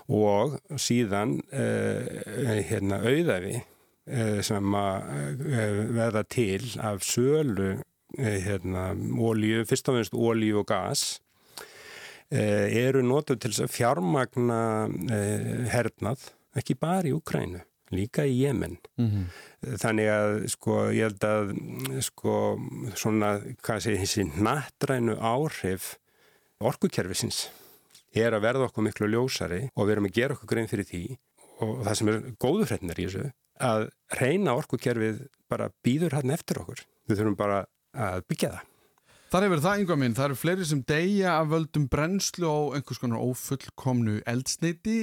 [0.09, 7.79] og síðan uh, hérna auðafi uh, sem að uh, verða til af sölu
[8.17, 11.21] hérna ólíu, fyrst og finnst ólíu og gas
[12.31, 14.89] eru notuð til að fjármagna
[15.69, 17.61] hernað ekki bara í Ukrænu,
[17.93, 18.77] líka í Jemen.
[18.97, 19.77] Mm -hmm.
[19.83, 21.53] Þannig að sko ég held að
[22.01, 22.35] sko
[22.95, 25.97] svona, hvað segir þessi nattrænu áhrif
[26.59, 27.49] orkukerfisins
[28.13, 31.03] er að verða okkur miklu ljósari og við erum að gera okkur grein fyrir því
[31.59, 36.61] og það sem er góðu hretnar í þessu að reyna orkukerfið bara býður hann eftir
[36.61, 36.85] okkur.
[37.09, 38.68] Við þurfum bara að byggja það.
[39.29, 42.97] Þar hefur það yngvað minn, það eru fleiri sem deyja af völdum brennslu á einhvers
[42.97, 44.95] konar ófullkomnu eldsneiti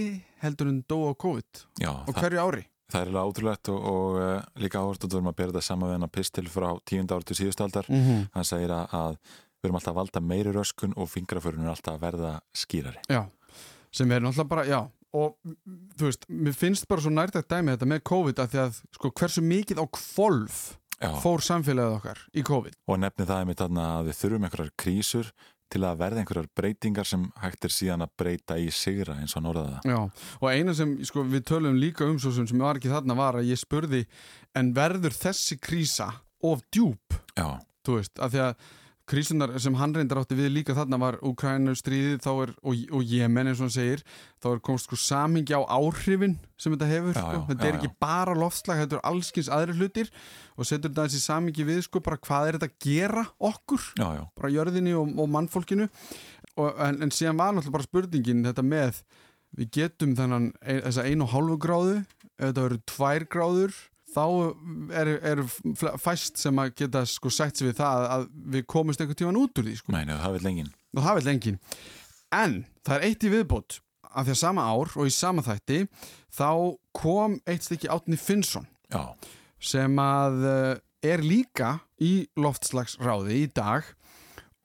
[0.43, 2.65] heldur en dó á COVID Já, og hverju ári?
[2.91, 5.69] Það er alveg átrúlegt og, og uh, líka áherslu að við erum að bera þetta
[5.69, 8.25] saman við hennar pistil frá tíund ári til síðustaldar mm -hmm.
[8.35, 11.95] hann segir að, að við erum alltaf að valda meiri röskun og fingraförun er alltaf
[11.95, 13.23] að verða skýrari Já,
[13.93, 14.81] sem er náttúrulega bara, já
[15.15, 15.37] og
[15.97, 18.83] þú veist, mér finnst bara svo nært að dæmi þetta með COVID að því að
[18.99, 21.11] sko hversu mikið á kvolf Já.
[21.21, 22.79] fór samfélagið okkar í COVID.
[22.89, 25.31] Og nefni það er mitt að við þurfum einhverjar krísur
[25.73, 29.45] til að verða einhverjar breytingar sem hægt er síðan að breyta í sigra eins og
[29.49, 29.81] norðaða.
[29.87, 29.99] Já,
[30.41, 33.51] og eina sem sko, við tölum líka um svo sem var ekki þarna var að
[33.51, 34.05] ég spurði
[34.57, 36.13] en verður þessi krísa
[36.47, 37.19] of djúb?
[37.35, 37.59] Já.
[37.87, 38.69] Þú veist, af því að
[39.07, 43.61] krísunar sem hann reyndar átti við líka þarna var Ukrænu stríðið og, og Jemen eins
[43.61, 44.03] og hann segir
[44.42, 47.37] þá er komst sko samingi á áhrifin sem þetta hefur já, sko.
[47.37, 50.11] já, þetta já, er ekki bara loftslag, þetta er allskins aðri hlutir
[50.57, 54.55] og setur þetta þessi samingi við sko bara hvað er þetta að gera okkur bara
[54.57, 55.88] jörðinni og, og mannfólkinu.
[56.57, 59.03] Og, en, en síðan var náttúrulega bara spurningin þetta með
[59.57, 63.79] við getum þennan þessa einu og hálfu gráðu ef þetta verður tvær gráður
[64.17, 64.25] þá
[64.97, 65.43] eru er
[66.01, 69.61] fæst sem að geta sko sætt sér við það að við komumst einhvern tíman út
[69.61, 69.93] úr því sko.
[69.95, 70.71] Mæni, það vil lengin.
[70.97, 71.59] Það vil lengin.
[72.37, 73.79] En það er eitt í viðbót
[74.17, 75.83] að því að sama ár og í sama þætti
[76.37, 76.51] þá
[76.97, 79.13] kom eitt stykki átni Finnsson Já.
[79.61, 80.73] sem að eh,
[81.13, 83.85] er líka í loftslagsráði í dag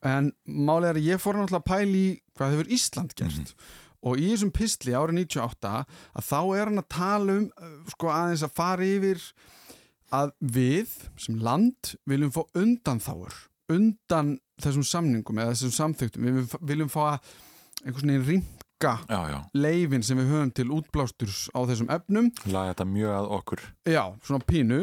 [0.08, 2.06] en málega er að ég fór náttúrulega að pæli
[2.38, 6.70] hvað hefur Ísland gert mm -hmm og í þessum pistli árið 98 að þá er
[6.70, 9.24] hann að tala um uh, sko aðeins að fara yfir
[10.12, 13.38] að við sem land viljum fá undanþáur
[13.72, 17.06] undan þessum samningum eða þessum samþygtum, við viljum fá
[17.82, 22.30] einhvers veginn ringa leifin sem við höfum til útblásturs á þessum efnum.
[22.50, 23.66] Laga þetta mjög að okkur.
[23.90, 24.82] Já, svona pínu.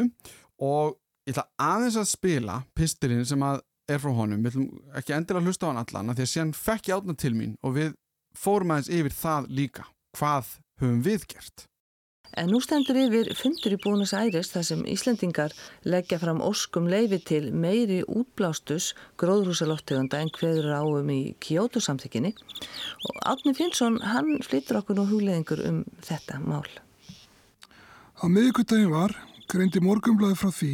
[0.63, 5.15] Og ég ætla aðeins að spila pistilinn sem að er frá honum, við ætlum ekki
[5.15, 7.73] endilega að hlusta á hann allan því að síðan fekk ég átna til mín og
[7.77, 7.95] við
[8.35, 9.89] fórum aðeins yfir það líka.
[10.17, 11.69] Hvað höfum við gert?
[12.37, 15.53] En nú stendur yfir fundur í Búnus Æris þar sem Íslandingar
[15.89, 22.35] leggja fram óskum leifi til meiri útblástus gróðrúsalóttegunda en hverður áum í Kyoto samþykkinni
[23.09, 26.69] og Átni Finnsson hann flyttur okkur nú hugleðingur um þetta mál.
[28.21, 29.15] Á miðugutagin var
[29.49, 30.73] greindi morgumblaði frá því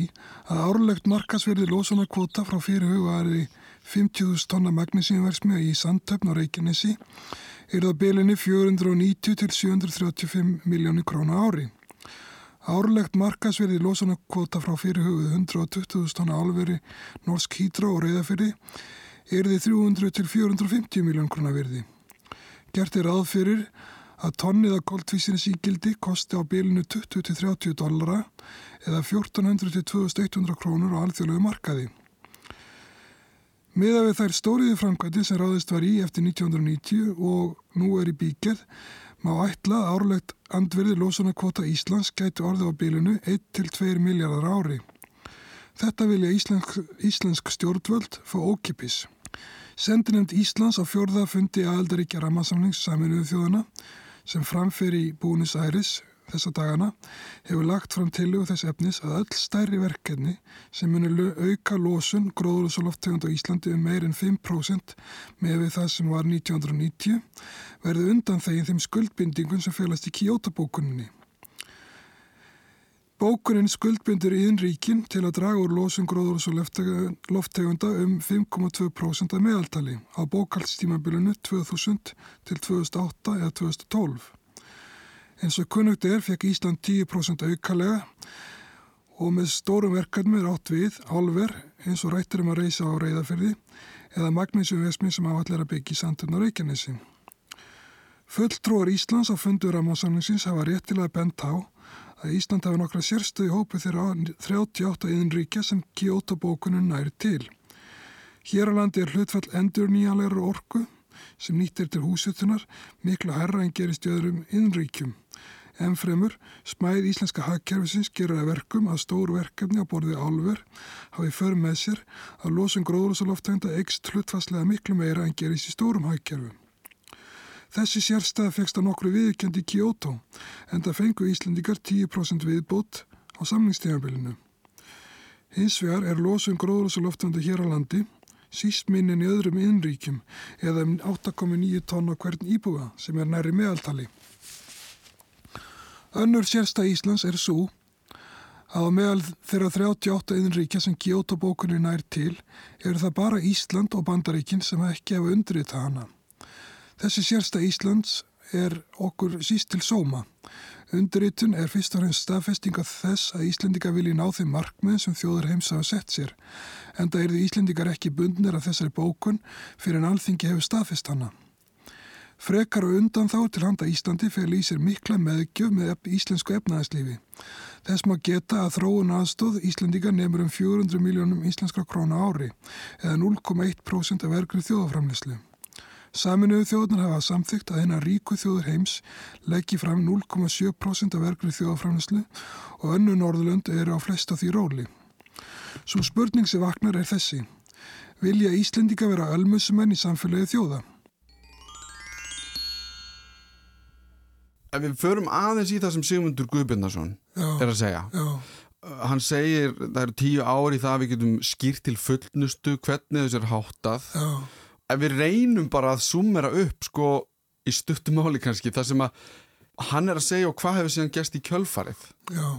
[0.52, 3.46] að árlegt markasverði losunarkvota frá fyrir hugaðari
[3.86, 6.95] 50.000 tonna magnísínversmi í Sandtöfn og Reykjanesi
[7.69, 11.67] er það belinni 490 til 735 miljónir krónu ári.
[12.65, 16.80] Árlegt markasverði losunarkvota frá fyrirhugðu 120.000 tonna álveri
[17.30, 18.48] Norsk Hydro og Reyðafyrði
[19.30, 21.84] er því 300 til 450 miljón krónu verði.
[22.74, 23.67] Gert er aðfyrir
[24.26, 28.24] að tonnið að koltvísins ígildi kosti á bilinu 20 til 30 dollara
[28.88, 31.88] eða 1400 til 2100 krónur á alþjóðlegu markaði.
[33.76, 38.14] Miða við þær stóriði framkvæmdi sem ráðist var í eftir 1990 og nú er í
[38.16, 38.62] bígerð
[39.26, 44.80] má ætla að árlegt andverði losunarkvota Íslands gæti orði á bílunu 1-2 miljardar ári.
[45.76, 49.10] Þetta vilja íslensk, íslensk stjórnvöld fá ókipis.
[49.76, 53.66] Sendinemt Íslands á fjörða fundi aðaldaríkja rammarsamlings saminuðu þjóðana
[54.24, 55.98] sem framfer í Búnis Æris
[56.32, 56.92] þessa dagana
[57.48, 60.38] hefur lagt fram tilögu þess efnis að öll stærri verkefni
[60.72, 64.96] sem munir auka losun gróður og lofttegund á Íslandi um meir en 5%
[65.44, 67.22] með við það sem var 1990
[67.86, 71.12] verði undan þegin þeim skuldbindingun sem félast í Kyoto-bókuninni.
[73.16, 76.58] Bókunin skuldbindur í innríkin til að draga úr losun gróður og
[77.32, 82.12] lofttegunda um 5,2% af meðaltali á bókaldstímabilinu 2000
[82.44, 84.35] til 2008 eða 2012.
[85.43, 87.98] Eins og kunnugt er fekk Ísland 10% aukalega
[89.19, 91.52] og með stórum verkefnum er átt við álver
[91.84, 93.52] eins og rættir um að reysa á reyðarferði
[94.15, 96.95] eða magnísum vesmi sem áallir að byggja í Sandurna Reykjanesi.
[98.26, 101.67] Fulltrúar Íslands á fundur Ramánsamlingsins hafa réttilega bent á
[102.24, 104.08] að Ísland hafa nokkra sérstöði hópi þeirra
[104.39, 107.43] 38 yðinríkja sem Kyoto bókunum næri til.
[108.48, 110.86] Hér á landi er hlutfall endur nýjanlegar orku
[111.38, 112.65] sem nýttir til húsuttunar
[113.04, 115.13] miklu herra en gerist í öðrum yðinríkjum.
[115.84, 120.62] En fremur, smæð íslenska hagkerfisins gerur að verkum að stór verkefni á borði álver
[121.17, 122.04] hafi för með sér
[122.39, 126.54] að losun gróðlösaloftegunda eikst hlutfastlega miklu meira en gerist í stórum hagkerfum.
[127.75, 130.13] Þessi sérstæða fegst að nokkru viðkendi í Kyoto
[130.71, 133.04] en það fengu Íslandikar 10% viðbót
[133.36, 134.38] á samningstíðanbylinu.
[135.56, 138.06] Hins vegar er losun gróðlösaloftegunda hér á landi
[138.58, 140.22] síst minnin í öðrum innríkjum
[140.62, 144.08] eða um 8,9 tónn á hvern íbúa sem er næri meðaltali.
[146.15, 147.68] Önnur sérsta Íslands er svo
[148.76, 152.34] að meðal þeirra 38 innríkja sem Kyoto bókunni nær til
[152.84, 156.08] eru það bara Ísland og Bandaríkin sem ekki hefa undrið hana.
[157.00, 158.24] Þessi sérsta Íslands
[158.56, 160.24] er okkur síst til sóma.
[160.96, 165.50] Undirritun er fyrst og fremst staðfestinga þess að Íslendika vilji ná þeim markmið sem þjóður
[165.52, 166.36] heims hafa sett sér,
[166.98, 169.42] en það eru Íslendikar ekki bundnir af þessari bókun
[169.78, 171.32] fyrir en alþingi hefur staðfest hana.
[172.36, 177.18] Frekar og undan þá til handa Íslandi í sér mikla meðgjöf með íslensku efnaðarslífi.
[177.88, 182.52] Þess maður geta að þróun aðstóð Íslandika nefnur um 400 miljónum íslenskra króna ári
[183.02, 185.40] eða 0,1% af vergrið þjóðaframlislu.
[186.15, 188.93] Saminuðu þjóðunar hafa samþygt að eina ríku þjóður heims
[189.51, 192.23] leggji fram 0,7% af vergrið þjóðaframlislu
[192.80, 194.88] og önnu Norðurlund eru á flest á því róli.
[195.84, 197.43] Svo spurning sem vaknar er þessi.
[198.23, 200.82] Vilja Íslendika vera ölmusumenn í samfélagi þjóða?
[204.75, 208.25] ef við förum aðeins í það sem Sigmundur Guðbjörnarsson er að segja já.
[209.10, 213.39] hann segir, það eru tíu ári það að við getum skýrt til fullnustu hvernig þess
[213.39, 214.28] er háttað já.
[214.91, 217.10] Ef við reynum bara að sumera upp sko
[217.65, 219.24] í stuttumáli kannski það sem að
[219.91, 222.50] hann er að segja og hvað hefur síðan gæst í kjölfarið Já,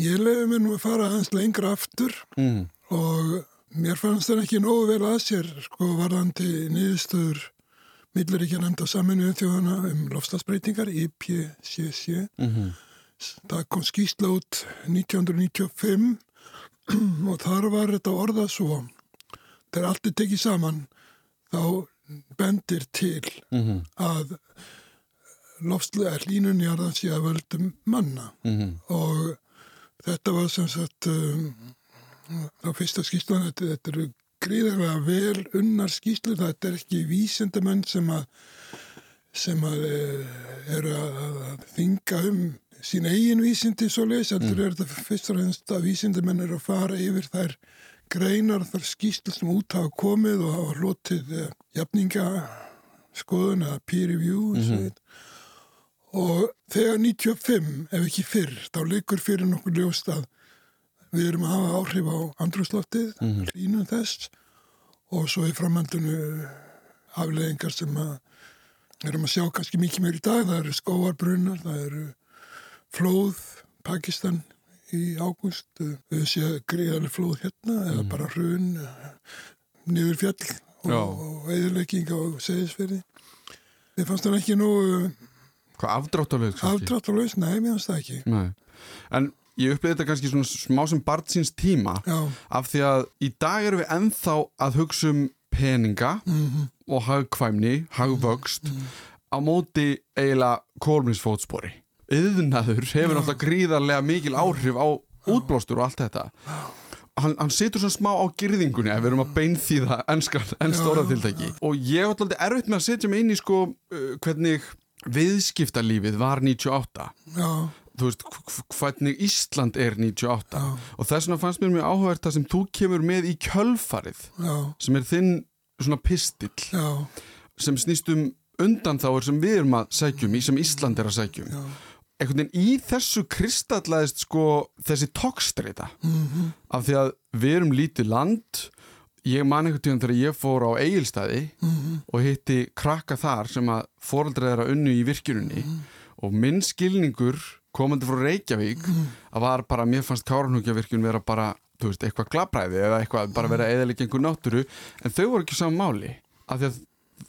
[0.00, 2.62] ég leiði mér nú að fara hans lengra aftur mm.
[2.94, 3.34] og
[3.74, 7.42] mér fannst það ekki nógu vel að sér sko varðandi niðurstöður
[8.12, 12.26] Millaríkja nefnda saminuðum þjóðana um lofstafsbreytingar, IPCC.
[12.36, 12.72] Mm -hmm.
[13.48, 16.18] Það kom skýsla út 1995
[17.30, 18.82] og þar var þetta orðað svo.
[19.72, 20.82] Þegar allt er tekið saman
[21.52, 21.86] þá
[22.38, 23.80] bendir til mm -hmm.
[23.96, 24.36] að
[25.62, 28.72] lofslega hlínunni er það sé að völdum manna mm -hmm.
[28.88, 29.36] og
[30.04, 31.54] þetta var sem sagt um,
[32.64, 34.08] á fyrsta skýslan þetta, þetta eru
[34.42, 38.24] gríðarlega vel unnar skýslu þetta er ekki vísendamenn sem að
[39.32, 39.84] sem að
[40.76, 41.38] eru að,
[41.76, 42.40] þinga um
[42.82, 44.64] sín eigin vísindi svo leiðis heldur mm.
[44.64, 47.54] er þetta fyrst og reynst að vísindamenn eru að fara yfir þær
[48.12, 52.26] greinar þar skýslu sem út hafa komið og hafa hlotið eh, jafninga
[53.16, 54.92] skoðun eða peer review mm -hmm.
[56.12, 60.24] og þegar 95 ef ekki fyrr þá leikur fyrir nokkur ljóst að
[61.12, 63.48] Við erum að hafa áhrif á andrúsloftið, mm -hmm.
[63.52, 64.30] hlínum þess
[65.12, 66.48] og svo er framhaldinu
[67.20, 68.16] afleðingar sem að
[69.04, 70.46] erum að sjá kannski mikið meir í dag.
[70.46, 72.04] Það eru skóarbrunnar, það eru
[72.88, 73.36] flóð,
[73.84, 74.40] Pakistan
[74.96, 75.68] í ágúst,
[76.12, 78.68] við séum greiðarlega flóð hérna mm eða bara hrun,
[79.90, 80.48] niður fjall
[80.84, 83.02] og, og eðurleiking á segðisferði.
[83.96, 84.72] Við fannst það ekki nú...
[85.80, 86.64] Hvað afdráttalöðs?
[86.64, 88.18] Afdráttalöðs, nei, við fannst það ekki.
[88.30, 88.48] Nei,
[89.18, 92.18] en ég upplýði þetta kannski svona smá sem barnsins tíma Já.
[92.48, 94.36] af því að í dag erum við enþá
[94.66, 96.68] að hugsa um peninga mm -hmm.
[96.88, 98.88] og hagkvæmni, hagvöxt mm -hmm.
[99.34, 101.81] á móti eiginlega kólminsfótspori.
[102.12, 104.86] Yðnaður hefur náttúrulega gríðarlega mikil áhrif á
[105.32, 106.28] útblástur og allt þetta.
[107.22, 111.52] hann, hann situr svona smá á girðingunni ef við erum að beinþýða enn stóra tiltæki.
[111.62, 114.64] Og ég var alltaf erfitt með að setja mig inn í sko uh, hvernig
[115.10, 117.06] viðskiptalífið var 98
[117.36, 117.48] Já.
[117.98, 118.26] þú veist
[118.78, 120.68] hvernig Ísland er 98 Já.
[120.96, 124.54] og þess vegna fannst mér mjög áhugavert það sem þú kemur með í kjölfarið Já.
[124.78, 125.32] sem er þinn
[125.82, 126.68] svona pistill
[127.58, 128.28] sem snýst um
[128.62, 131.50] undan þáur sem við erum að sækjum í sem Ísland er að sækjum
[132.22, 134.44] einhvern veginn í þessu kristallaðist sko
[134.86, 136.52] þessi tókstreita mm -hmm.
[136.70, 137.12] af því að
[137.42, 138.62] við erum lítið land
[139.28, 141.98] ég man einhvern tíðan þegar ég fór á eigilstaði mm -hmm.
[142.12, 145.82] og hitti krakka þar sem að fóröldra þeirra unnu í virkjunni mm -hmm.
[146.22, 147.38] og minn skilningur
[147.72, 148.84] komandi frá Reykjavík
[149.32, 153.48] að var bara, mér fannst Káranhúkjavirkjun vera bara, þú veist, eitthvað glabræði eða eitthvað, bara
[153.48, 154.64] vera eðalega einhver náttúru
[155.04, 156.12] en þau voru ekki saman máli
[156.46, 156.80] af því að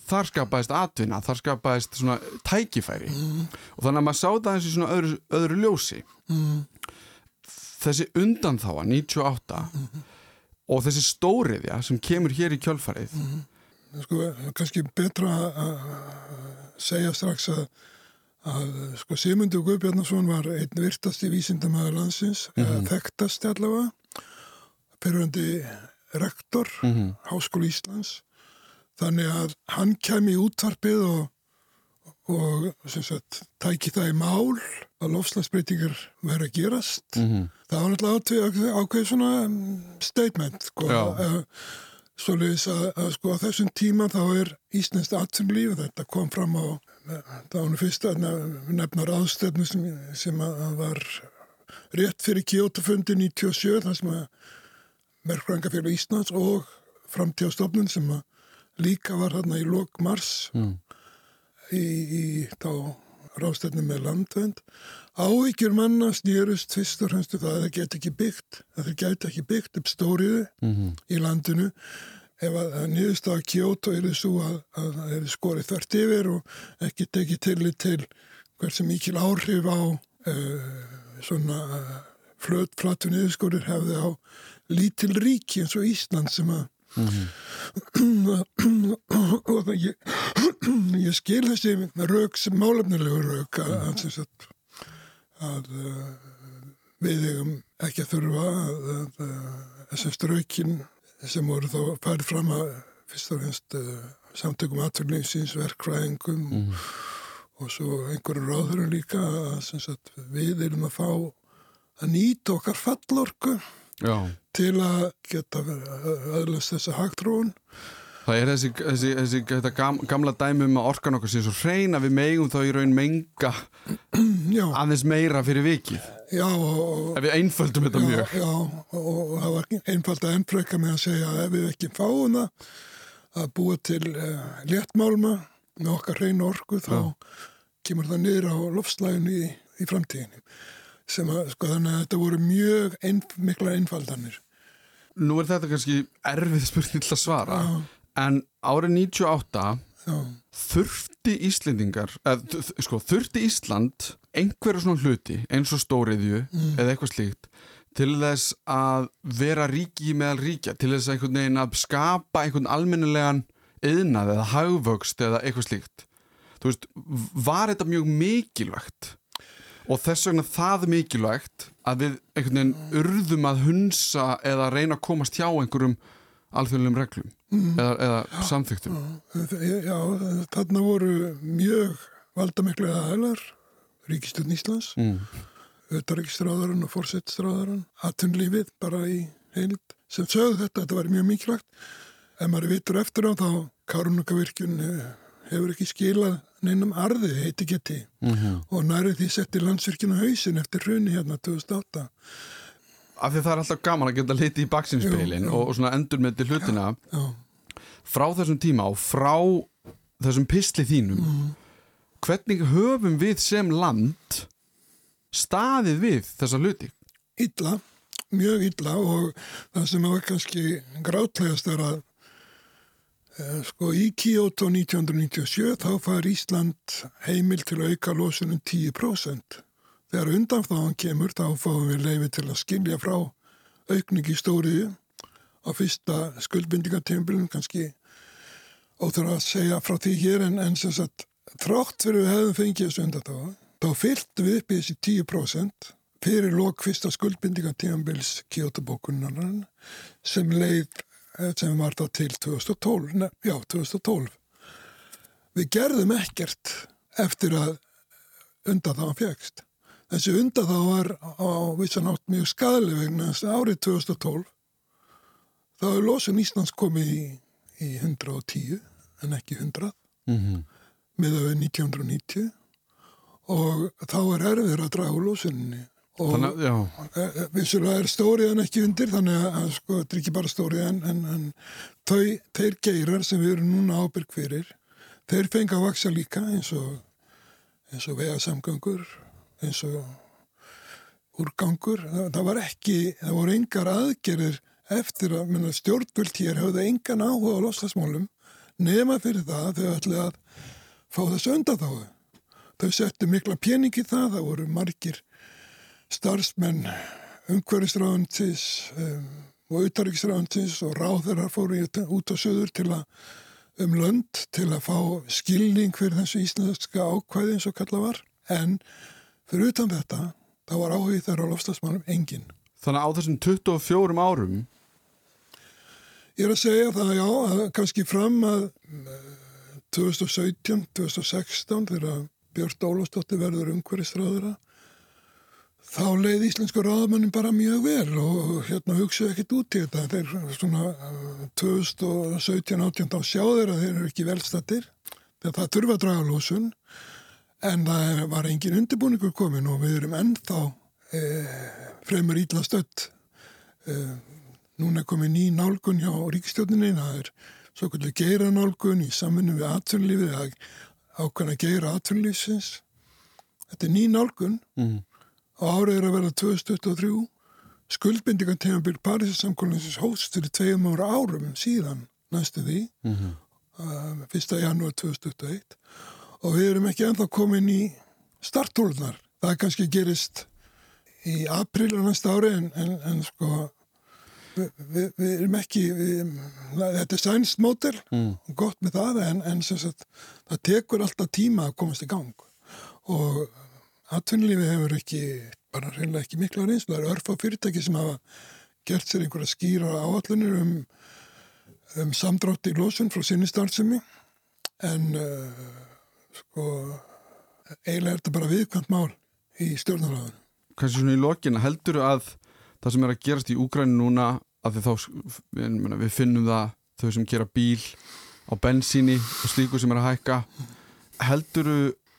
[0.07, 2.17] þar skapaðist atvinna, þar skapaðist svona
[2.47, 3.45] tækifæri mm.
[3.77, 6.59] og þannig að maður sá það eins og svona öðru, öðru ljósi mm.
[7.83, 10.03] þessi undanþáa 98 mm.
[10.73, 13.15] og þessi stóriðja sem kemur hér í kjölfarið
[14.03, 15.73] sko, kannski betra að
[16.81, 17.63] segja strax að,
[18.49, 18.71] að
[19.03, 22.87] sko, Simundur Guðbjarnason var einn virtasti vísindamæður landsins Mhm.
[22.89, 23.91] þekktasti allavega
[25.03, 25.63] fyriröndi
[26.13, 27.15] rektor Mhm.
[27.29, 28.21] Háskóli Íslands
[29.01, 31.23] þannig að hann kem í útvarpið og,
[32.33, 34.59] og sagt, tæki það í mál
[35.03, 37.07] að lofslagsbreytingar verið að gerast.
[37.17, 37.49] Mhm.
[37.71, 39.57] það var náttúrulega ákveð, svona um,
[39.99, 41.41] statement sko, uh,
[42.19, 46.65] svoleiðis að, að sko á þessum tíma þá er Íslandst atvinnulíf þetta kom fram á
[47.03, 48.21] það var nú fyrst að
[48.71, 51.01] nefna ráðstöfnu sem, sem að, að var
[51.97, 54.23] rétt fyrir Kyoto-fundi 97 þar sem að
[55.27, 56.69] Merkfrængafélag Íslands og
[57.13, 58.23] framtíðastofnun sem að
[58.81, 60.77] líka var hérna í lok mars Mm.
[61.71, 62.23] í, í
[62.59, 62.95] þá
[63.41, 64.59] ráðstöfnum með landvend
[65.17, 69.25] áhyggjur manna snýrust fyrst og fremstu það að það get ekki byggt að það get
[69.29, 70.91] ekki byggt upp stóriðu Mhm.
[71.09, 71.71] í landinu
[72.43, 76.29] ef að, að niðurst að Kyoto er þessu að, að það er skorið þvert yfir
[76.33, 76.41] og
[76.89, 78.07] ekki tekið tillit til
[78.59, 80.73] hversu mikil áhrif á uh,
[81.21, 82.01] svona uh,
[82.43, 84.09] flöt, flatu niðurskorur hefði á
[84.69, 86.67] lítil ríki eins og Ísland sem að
[89.47, 89.95] og það ég,
[91.01, 91.73] ég skil þessi
[92.09, 94.49] rauk sem málefnilegu rauk að, að,
[95.49, 96.09] að uh,
[97.03, 99.21] við eigum ekki að þurfa að,
[99.91, 100.75] þessum straukin
[101.23, 102.67] sem voru þá farið fram að
[103.09, 104.05] fyrst og finnst uh,
[104.37, 106.43] samtökum atvinnlýsins, verkfræðingum
[107.61, 111.09] og svo einhverjum ráðurum líka að við erum að fá
[112.03, 113.57] að nýta okkar fallorku
[114.03, 114.15] Já.
[114.55, 117.53] til að geta öðlast þessa hagtróun
[118.23, 121.97] Það er þessi, þessi, þessi gam, gamla dæmi um að orkan okkar sé svo hrein
[121.97, 123.51] að við megum þá í raun menga
[124.57, 124.63] Já.
[124.79, 126.05] aðeins meira fyrir vikið.
[126.31, 128.35] Já, og, Ef við einföldum þetta já, mjög.
[128.39, 131.89] Já, og, og það var einfald að ennfröka með að segja að ef við ekki
[131.97, 132.69] fáum það
[133.43, 135.33] að búa til uh, léttmálma
[135.81, 136.95] með okkar hreinu orku þá
[137.83, 139.51] kemur það niður á lofslæginu í,
[139.83, 140.39] í framtíðinu
[141.09, 144.39] sem að sko þannig að þetta voru mjög ein, mikla einfaldanir
[145.13, 147.73] Nú er þetta kannski erfið spurning til að svara Já.
[148.23, 149.65] en árið 98
[150.07, 150.15] Já.
[150.57, 152.41] þurfti Íslendingar eð,
[152.81, 156.73] sko, þurfti Ísland einhverju svona hluti eins og stóriðju Mm.
[156.79, 157.49] eða eitthvað slíkt
[157.93, 162.65] til þess að vera ríki meðal ríkja til þess að einhvern veginn að skapa einhvern
[162.73, 163.43] almennilegan
[163.85, 166.05] yðnað eða hagvöxt eða eitthvað slíkt
[166.63, 166.87] þú veist,
[167.45, 169.11] var þetta mjög mikilvægt
[169.87, 175.05] og þess vegna það mikilvægt að við einhvern veginn urðum að hunsa eða reyna að
[175.09, 175.97] komast hjá einhverjum
[176.53, 177.75] alþjóðlegum reglum Mm.
[177.77, 178.95] eða, eða samþyktum
[179.85, 179.97] Já,
[180.55, 181.09] þarna voru
[181.45, 181.99] mjög
[182.33, 183.41] valdamiklu aðeinar
[184.09, 185.19] Ríkistjórn Íslands mm.
[185.91, 189.19] auðvitaðríkistráðarinn og fórsettstráðarinn atvinnlífið bara í
[189.53, 189.77] heild
[190.09, 191.85] sem sögðu þetta, þetta var mjög mikilvægt
[192.41, 193.47] ef maður vitur eftir á þá
[193.93, 194.81] Karunukavirkjun
[195.51, 198.61] hefur ekki skilað neinum arði heiti geti Mhm.
[198.71, 202.07] og nærið því setti landsvirkjun á hausin eftir hruni hérna 2008
[203.23, 206.19] af því það er alltaf gaman að geta litið í baksinspilin og, og svona endur
[206.19, 207.23] með til hlutina Já.
[208.03, 209.35] frá þessum tíma og frá
[210.23, 211.55] þessum pisli þínum Mm.
[212.23, 214.45] hvernig höfum við sem land
[215.33, 216.89] staðið við þessa hluti?
[217.37, 217.79] illa,
[218.31, 219.33] mjög illa og
[219.73, 222.03] það sem var kannski grátlegast er að
[223.65, 229.61] sko í Kyoto 1997 þá fær Ísland heimil til að auka losunum 10%.
[230.13, 233.15] Þegar undanfáðan kemur þá fáum við leifi til að skilja frá
[233.89, 234.91] aukningi stóriðu
[235.65, 237.89] á fyrsta skuldbindingatembilum kannski
[239.01, 241.25] óþur að segja frá því hér en, en sem sagt
[241.57, 245.89] þrátt fyrir við hefðum fengið þessu undanfáðan þá fylgtum við upp í þessi 10%
[246.23, 249.63] fyrir lók fyrsta skuldbindinga tímanbils Kyoto-bókunan
[250.21, 251.12] sem leið eh,
[251.57, 254.29] sem var þá til 2012 ne, já, 2012
[255.57, 256.73] við gerðum ekkert
[257.21, 257.77] eftir að
[258.69, 259.63] undan það fjækst
[260.13, 264.43] þessi undan það var á vissan átt mjög skadli vegna árið 2012
[265.81, 267.23] þá er losun Íslands komið í,
[267.81, 268.77] í 110
[269.23, 269.89] en ekki 100
[270.29, 270.59] mm -hmm.
[271.17, 272.51] með að við 1990
[273.53, 275.81] og þá er erfir að draga úr losunni
[276.21, 280.51] og e, e, vissulega er stóriðan ekki undir þannig að sko þetta er ekki bara
[280.51, 281.45] stóriðan en, en
[282.05, 282.19] þau,
[282.53, 284.67] þeir geirar sem við erum núna ábyrg fyrir
[285.31, 286.91] þeir fengi að vaksa líka eins og
[287.93, 289.01] eins og vegasamgöngur
[289.63, 290.03] eins og
[291.41, 292.03] úrgangur.
[292.05, 294.59] Það, það var ekki, það voru engar aðgerir
[294.93, 298.27] eftir að stjórnvöld hér hafði engan áhuga á loslasmálum
[298.83, 300.33] nema fyrir það þau ætli að
[301.13, 305.21] fá þessu undan þau settu mikla peningi það, það voru margir
[306.11, 306.87] starfsmenn
[307.51, 308.65] umhverfisráðuntis
[308.97, 309.23] um,
[309.71, 313.05] og auðarriksráðuntis og ráðherrar fóru út á söður til að
[313.83, 314.97] um lönd til að fá
[315.33, 318.19] skilning fyrir þessu íslenska ákvæði eins og kalla var
[318.53, 318.77] en
[319.49, 320.33] fyrir utan þetta
[320.69, 322.45] þá var áhugið þeirra á lofstafsmannum engin.
[322.83, 324.61] Þannig á þessum 24 árum
[326.33, 328.61] Ég er að segja það já að kannski fram að
[329.93, 332.23] 2017, 2016 þegar
[332.57, 334.55] Björn Ólafsdóttir verður umhverfistráðura
[335.83, 340.03] þá leið íslensku ráðmannum bara mjög vel og hérna hugsaðu ekkert út í þetta.
[340.11, 340.93] Þeir svona
[341.59, 344.87] 2017-18 þá sjá þeir að þeir eru ekki velstattir
[345.43, 346.69] þegar það þurfa að draga lósun
[347.63, 350.61] en það var engin undirbúningur komin og við erum ennþá
[351.13, 351.21] e,
[352.07, 353.09] fremur ítla stött.
[353.87, 353.99] E,
[354.81, 357.33] núna er komið ný nálgun hjá ríkstjóninni það er
[357.73, 360.35] svo kvöldur geira nálgun í samfunnu við atvinnlífið
[361.13, 362.79] ákvæmlega geira atvinnlífsins
[363.69, 364.61] þetta er ný nálgun.
[364.79, 365.01] Mm
[365.61, 367.13] og árið er að vera 2023
[367.93, 373.35] skuldbindingan tegumbil Parísasamkólinsins hóst fyrir tveim ára árum síðan næstu því mm -hmm.
[373.79, 374.61] uh, 1.
[374.61, 375.77] janúar 2021
[376.41, 377.91] og við erum ekki enþá komin í
[378.41, 380.47] starthólunar það kannski gerist
[381.25, 383.69] í april á næsta ári en, en, en sko
[384.55, 386.33] við, við, við erum ekki við,
[386.77, 388.55] þetta er sænst mótel mm.
[388.55, 390.07] gott með það en, en sagt,
[390.49, 392.33] það tekur alltaf tíma að komast í gang
[393.11, 393.47] og
[394.11, 395.21] atvinnlífi hefur ekki,
[395.73, 396.95] bara reynilega ekki mikla reynslu.
[396.95, 398.17] Það eru örf á fyrirtæki sem hafa
[398.87, 400.75] gert sér einhverja skýra áallunir um,
[402.03, 404.01] um samdrátt í lósun frá sinni starfsemi
[404.83, 405.63] en uh,
[406.35, 406.67] sko
[407.85, 409.09] eiginlega er þetta bara viðkvæmt mál
[409.63, 410.35] í stjórnarhagðan.
[410.79, 412.33] Kanski svona í lokina heldur að
[412.83, 414.27] það sem er að gerast í Úgræni núna
[414.65, 414.93] að þá,
[415.53, 417.81] við finnum það þau sem gera bíl
[418.51, 420.39] á bensíni og slíku sem er að hækka
[421.23, 421.69] heldur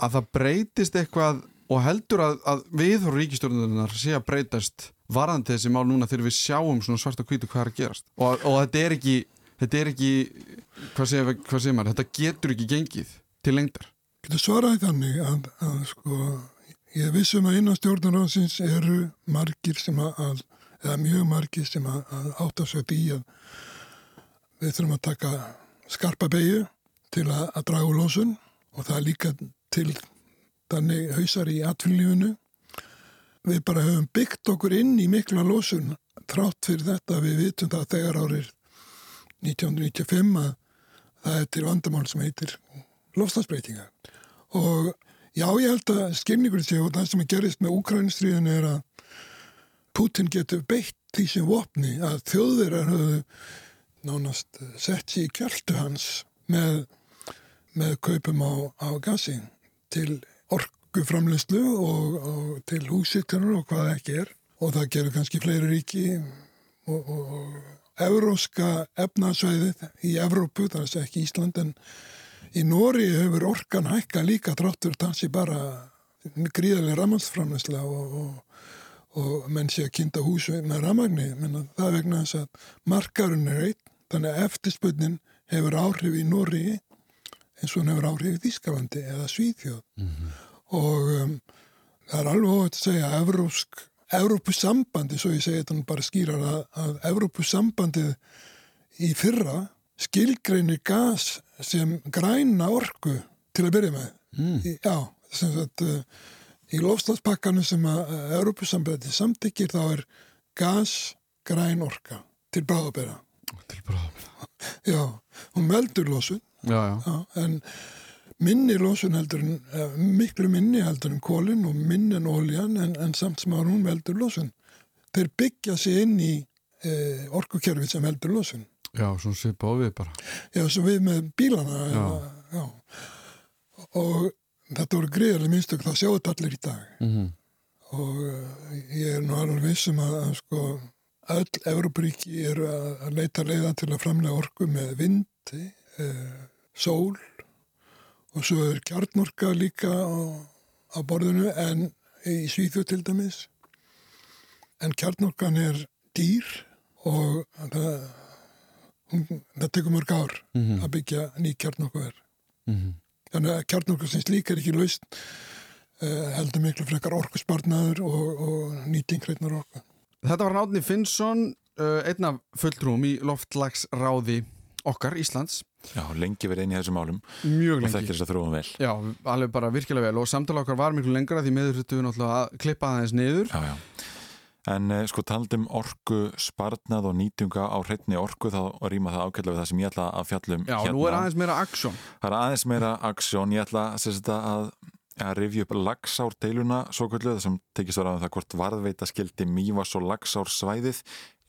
[0.00, 1.42] að það breytist eitthvað
[1.72, 6.26] og heldur að, að við og ríkistjórnunar sé að breytast varðandi þessi mál núna þegar
[6.28, 8.06] við sjáum svona svart og hvítu hvað er að gerast?
[8.16, 9.16] Og, og þetta er ekki,
[9.62, 10.12] þetta er ekki
[10.94, 13.88] hvað segir, maður, þetta getur ekki gengið til lengdar.
[14.24, 16.20] Getur svaraði þannig að, að sko
[16.96, 20.44] ég vissum að innan stjórnarhansins eru margir sem að
[20.84, 23.22] eða mjög margir sem að, að áttasveit í að
[24.60, 25.30] við þurfum að taka
[25.92, 26.64] skarpa beigju
[27.14, 28.34] til að draga úr lósun
[28.74, 29.32] og það er líka
[29.74, 29.92] til
[30.72, 32.34] þannig hausar í atvinnlífunu.
[33.44, 35.94] Við bara höfum byggt okkur inn í mikla losun
[36.30, 38.52] trátt fyrir þetta við vitum það þegar árið
[39.44, 40.52] 1995 að
[41.24, 42.56] það er til vandamál sem heitir
[43.18, 43.86] lofstafsbreytinga.
[44.56, 44.90] Og
[45.36, 48.82] já, ég held að skilningur sé og það sem er gerist með Úkrænistriðinu er að
[49.94, 53.18] Putin getur beitt því sem vopni að þjóðverðar höfðu
[54.04, 56.06] nánast sett sér í kjöldu hans
[56.50, 56.84] með,
[57.78, 58.52] með kaupum á,
[58.82, 59.38] á gasi
[59.94, 60.18] til
[60.94, 64.28] orguframleyslu og, og til húsittunar og hvað ekki er.
[64.62, 66.04] Og það gerur kannski fleiri ríki
[66.86, 71.74] og, og, og euróska efnasvæðið í Evrópu, það er ekki Ísland en
[72.54, 75.90] í Nóri hefur orkan hækka líka dráttur tansi bara
[76.24, 82.70] gríðarlega rammansframleysla og menn sé að kynnta húsu með rammagni, menn það vegna þess að
[82.90, 85.20] markarinn er eitt, þannig að eftirspöldin
[85.50, 90.34] hefur áhrif í Nóri eins og hann hefur áhrif í Þískalandi eða Svíðjóð mm -hmm.
[90.78, 91.34] Og um,
[92.10, 96.44] það er alveg óvægt að segja að Evrópsk, Evrópusambandi, svo ég segi þetta bara skýrar
[96.50, 98.12] að, að Evrópusambandið
[99.02, 99.56] í fyrra
[100.04, 103.16] skilgreinir gas sem græna orku
[103.54, 104.08] til að byrja með
[104.38, 104.56] mm.
[104.82, 104.96] já,
[105.34, 105.98] sem sagt uh,
[106.74, 110.06] í lofstafspakkanum sem að Evrópusambandið samtykkir þá er
[110.58, 111.14] gas
[111.46, 112.22] græn orka
[112.54, 113.18] til bráðabera
[113.70, 114.48] til bráðabera
[114.94, 115.02] já,
[115.56, 116.96] hún meldur losun já, já.
[117.06, 117.60] Já, en
[118.42, 119.60] minni losun heldur en,
[120.18, 123.84] miklu minni heldur en kólinn og minni en óljan en, en samt sem að hún
[123.86, 124.50] veldur losun.
[125.14, 126.32] Þeir byggja sig inn í
[126.82, 126.94] e,
[127.30, 128.64] orkukerfi sem veldur losun.
[128.94, 130.14] Já, svona svipa á við bara.
[130.54, 131.78] Já, svo við með bílana.
[131.90, 132.00] Já.
[132.00, 132.64] Eða, já.
[134.00, 134.18] Og
[134.70, 136.84] þetta voru greiðarlega minnstök, það sjáu þetta allir í dag.
[137.00, 137.30] Mm -hmm.
[137.94, 140.62] Og uh, ég er nú alveg vissum að, að sko,
[141.34, 145.64] öll Európaríki eru að, leita leiða til að framlega orku með vindi,
[145.98, 146.40] uh,
[146.74, 147.14] sól
[148.34, 150.12] og svo er kjarnorka líka á,
[150.96, 151.88] á borðinu en
[152.26, 153.48] í Svíþjóð til dæmis.
[154.82, 156.44] En kjarnorkan er dýr
[157.04, 158.04] og það
[159.14, 160.84] það tekur mörg ár mm -hmm.
[160.84, 162.14] að byggja ný kjarnokkuver
[162.66, 162.92] mm -hmm.
[163.32, 165.02] þannig að kjarnokkur sem slík er ekki laust
[166.02, 169.80] uh, heldur miklu frekar orkusbarnaður og, og nýtingreitnar orku
[170.24, 174.44] Þetta var Náttni Finnsson uh, einn af fulltrúum í loftlagsráði
[174.84, 177.90] okkar, Íslands Já, lengi verið einn í þessum álum Mjög lengi.
[177.90, 178.64] og þekkir þess að þróum vel.
[178.80, 178.92] Já,
[179.34, 180.20] alveg bara virkilega vel.
[180.22, 183.16] Og samtala okkar var miklu lengra því meður þetta við náttúrulega að klippa það eins
[183.20, 183.52] niður.
[183.52, 184.10] Já, já.
[184.74, 189.52] En eh, sko taldum orku sparnað og nýtunga á hreitni orku þá rýma það ákveðlega
[189.52, 190.94] við það sem ég ætla að fjallum Já, hérna.
[190.96, 194.70] nú er aðeins meira aksjón Það er aðeins meira aksjón, ég ætla að,
[195.22, 199.46] að rifja upp lagsárdeiluna svo kvöldu það sem tekist ára um það hvort varðveita skildi
[199.46, 201.02] mývas og lagsársvæðið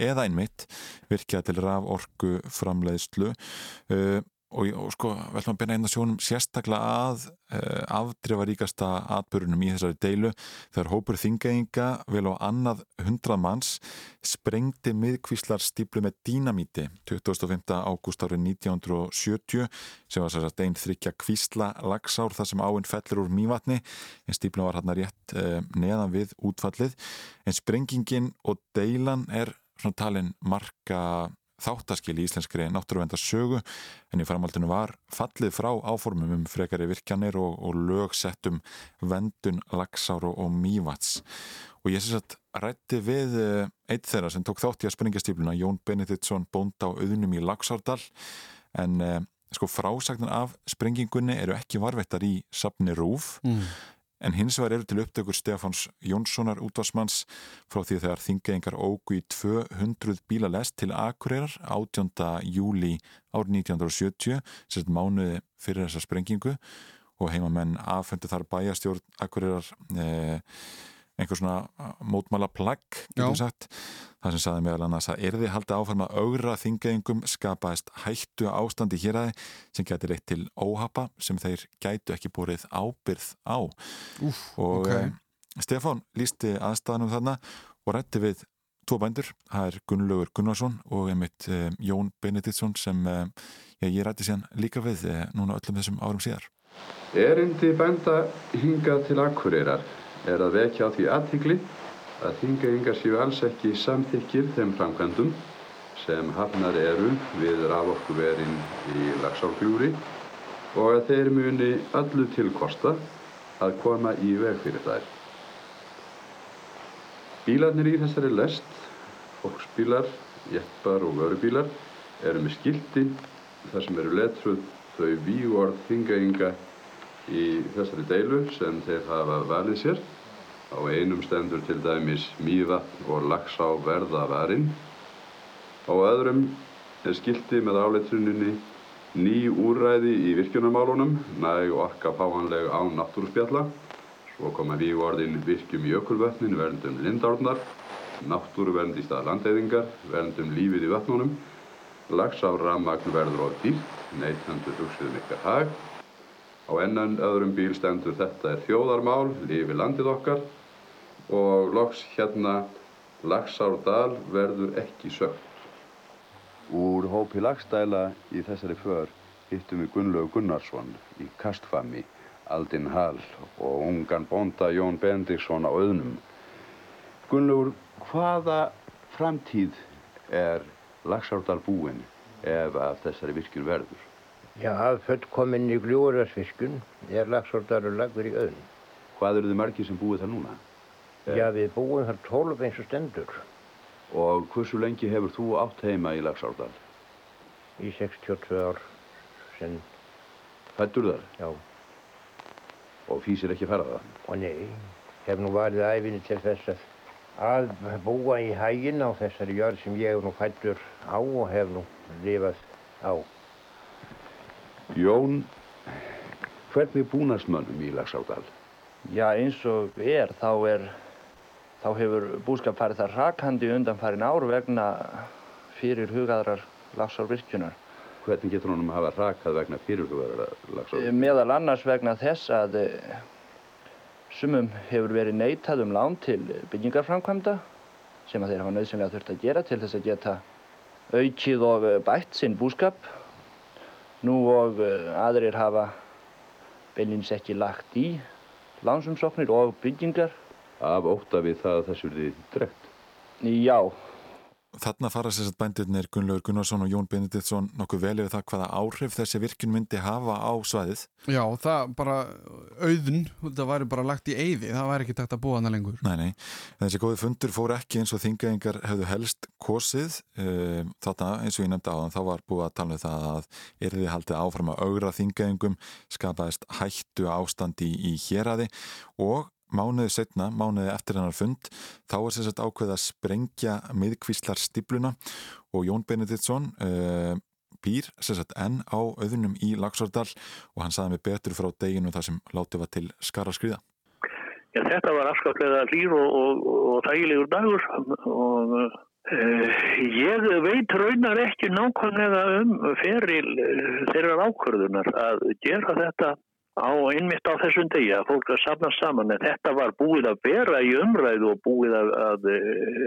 [0.06, 0.68] eða einmitt
[1.10, 4.20] virkja til raf orku framleiðslu uh,
[4.56, 9.72] og, og sko velum að beina einn að sjónum sérstaklega að uh, afdrifaríkasta atbörunum í
[9.74, 10.32] þessari deilu
[10.74, 13.72] þegar hópur þingæðinga vel á annað hundrað manns
[14.26, 17.76] sprengdi miðkvíslar stíplu með dínamíti 25.
[17.76, 19.68] ágúst árið 1970
[20.08, 24.68] sem var sérstaklega einn þryggja kvísla lagsár þar sem áinn fellur úr mývatni en stíplu
[24.68, 26.96] var hann rétt uh, neðan við útfallið
[27.46, 31.02] en sprengingin og deilan er svona talin marka
[31.62, 33.62] þáttaskil í íslenskri náttúruvendarsögu
[34.14, 38.62] en í framhaldinu var fallið frá áformum um frekari virkjanir og, og lögsettum
[39.02, 41.22] vendun, lagsár og, og mývats
[41.86, 45.56] og ég syns að rætti við eh, eitt þeirra sem tók þátt í að springastífluna
[45.58, 48.02] Jón Benediktsson bónda á auðnum í Lagsárdal
[48.82, 49.20] en eh,
[49.56, 53.94] sko frásagnar af sprengingunni eru ekki varvettar í sapni Rúf mm
[54.26, 57.26] en hins vegar eru til upptökur Stefáns Jónssonar útvarsmanns
[57.70, 62.10] frá því þegar þingeingar ógu í 200 bílalest til Akureyrar 18.
[62.50, 62.96] júli
[63.36, 66.56] árið 1970, sérst mánuði fyrir þessa sprengingu
[67.22, 70.42] og heimamenn afhendu þar bæjastjórn Akureyrar eh,
[71.20, 72.84] einhver svona mótmála plagg
[73.16, 73.68] getur sagt,
[74.24, 79.00] það sem saði meðal annars að erði haldi áfram að augra þingæðingum skapaðist hættu ástandi
[79.00, 79.46] hér aðeins
[79.78, 83.58] sem getur reitt til óhapa sem þeir gætu ekki búrið ábyrð á.
[84.26, 85.14] Úf, og okay.
[85.64, 87.38] Stefán lísti aðstæðanum þarna
[87.86, 88.44] og rætti við
[88.86, 93.24] tvo bændur, það er Gunnlaugur Gunnarsson og einmitt eh, Jón Benediktsson sem eh,
[93.82, 96.46] já, ég rætti síðan líka við eh, núna öllum þessum árum síðar.
[97.16, 99.86] Erindi bænda hingað til Akureyrar
[100.32, 101.58] er að vekja á því aðtíkli
[102.26, 105.34] að þingeyingar séu alls ekki samþykir þeim framkvæmdum
[106.06, 108.56] sem hafnar eru við raforkuverin
[108.96, 109.92] í lagsálfjúri
[110.76, 111.70] og að þeir muni
[112.00, 112.96] allu tilkosta
[113.64, 115.06] að koma í veg fyrir þær.
[117.46, 118.68] Bílarnir í þessari lest,
[119.42, 120.08] fólksbílar,
[120.52, 121.70] jeppar og vörubílar,
[122.26, 123.06] eru með skildi
[123.72, 124.66] þar sem eru letruð
[124.98, 126.52] þau vígorð þingeyinga
[127.32, 127.46] í
[127.76, 130.04] þessari deilu sem þeir hafa valið sér
[130.74, 134.70] Á einum stendur til dæmis mývatn og laxá verðavarinn.
[135.86, 136.42] Á öðrum
[137.06, 138.56] er skildi með áleitruninni
[139.16, 143.64] ný úræði í virkjunarmálunum, næg orka fáanleg á náttúrspjalla.
[144.36, 147.62] Svo koma við orðin virkjum jökulvötnin, verndum lindárnar,
[148.26, 151.36] náttúruvernd í stað landeyðingar, verndum lífið í vatnunum,
[152.10, 155.78] laxá rammagn verður á dýrt, neytjandur hugsiðum ykkar hag.
[156.66, 160.40] Á ennan öðrum bíl stendur þetta er þjóðarmál, lifi landið okkar
[161.30, 162.64] og loks hérna
[163.26, 165.52] Lagsárdal verður ekki sögt.
[166.74, 169.10] Úr hópi lagstæla í þessari för
[169.52, 170.92] hittum við Gunnlaug Gunnarsson
[171.22, 172.02] í Kastfami,
[172.54, 173.22] Aldin Hall
[173.58, 176.18] og ungan bonda Jón Bendiksson á auðnum.
[177.30, 177.74] Gunnlaugur,
[178.10, 178.60] hvaða
[179.18, 179.78] framtíð
[180.34, 180.66] er
[181.06, 182.02] Lagsárdal búinn
[182.42, 184.05] ef að þessari virkun verður?
[184.62, 186.78] Já, að fullkominni gljóðarsvirkun
[187.12, 188.62] er Lagsárdalur lagður í auðn.
[189.20, 190.56] Hvað eru þið margir sem búið það núna?
[191.26, 193.36] Já, við búum þar 12 eins og stendur.
[194.16, 196.72] Og hversu lengi hefur þú átt heima í Lagsárdal?
[197.84, 198.82] Í 62 ár
[199.60, 199.80] sen.
[200.80, 201.28] Fættur þar?
[201.42, 201.50] Já.
[203.12, 204.10] Og fýsir ekki að fara það?
[204.30, 204.68] Og nei,
[205.28, 206.92] hef nú varðið æfinni til þess að
[207.36, 207.72] að
[208.06, 211.84] búa í hægin á þessari jörð sem ég hef nú fættur á og hef nú
[212.24, 212.56] lifað
[213.04, 213.20] á.
[214.94, 215.42] Jón,
[216.74, 218.44] hvernig búnast mönnum í Lagsádal?
[219.14, 220.86] Já eins og er þá er
[221.82, 224.86] þá hefur búskap farið þar rakandi undan farin ár vegna
[225.80, 226.64] fyrir hugaðrar
[226.98, 227.74] lagsárvirkjunar.
[228.26, 231.20] Hvernig getur honum að hafa rakað vegna fyrir hugaðrar lagsárvirkjunar?
[231.26, 233.20] Meðal annars vegna þess að eh,
[234.38, 236.40] sumum hefur verið neitað um lán til
[236.72, 237.58] byggingarframkvæmda
[238.30, 240.40] sem að þeir hafa nöðsynlega þurft að gera til þess að geta
[241.14, 242.98] aukið og eh, bætt sinn búskap.
[244.26, 245.90] Nú og eh, aðrir hafa
[246.96, 248.16] beinins ekki lagt í
[248.86, 250.34] lánsumsóknir og byggingar
[250.86, 252.90] af óta við það að þessu verði drekt.
[253.46, 253.80] Já.
[254.84, 259.16] Þarna fara sérstaklega bændirnir Gunnlaugur Gunnarsson og Jón Benediktsson nokkuð vel yfir það hvaða áhrif
[259.16, 261.04] þessi virkun myndi hafa á svæðið.
[261.32, 262.18] Já, það bara
[262.84, 265.98] auðun, það væri bara lagt í eyði, það væri ekki takt að búa hana lengur.
[266.06, 266.30] Nei, nei,
[266.84, 270.20] þessi góði fundur fór ekki eins og þingaðingar hefðu helst kosið.
[270.42, 273.28] Ehm, þarna, eins og ég nefndi á þann, þá var búið að tala um það
[273.32, 273.50] að
[273.90, 275.80] erði haldið áfram að augra þingaðingum,
[276.14, 278.70] skapaðist hættu ástandi í, í héræði
[279.22, 281.70] og mánuði setna, mánuði eftir hennar fund
[282.12, 285.16] þá er sérsagt ákveð að sprengja miðkvíslar stipluna
[285.76, 287.36] og Jón Benediktsson uh,
[287.86, 292.30] býr sérsagt enn á auðunum í Lagsardal og hann saði mig betur frá deginu þar
[292.30, 293.82] sem látið var til skara skriða.
[294.76, 297.86] Já, þetta var afskaplega hlýr og, og, og þægilegur dagur
[298.28, 298.98] og uh,
[300.04, 306.34] ég veit raunar ekki nákvæmlega um feril uh, þeirra ákvörðunar að gera þetta
[306.76, 310.40] á einmitt á þessum degi að fólk að safna saman en þetta var búið að
[310.44, 312.48] vera í umræðu og búið að, að,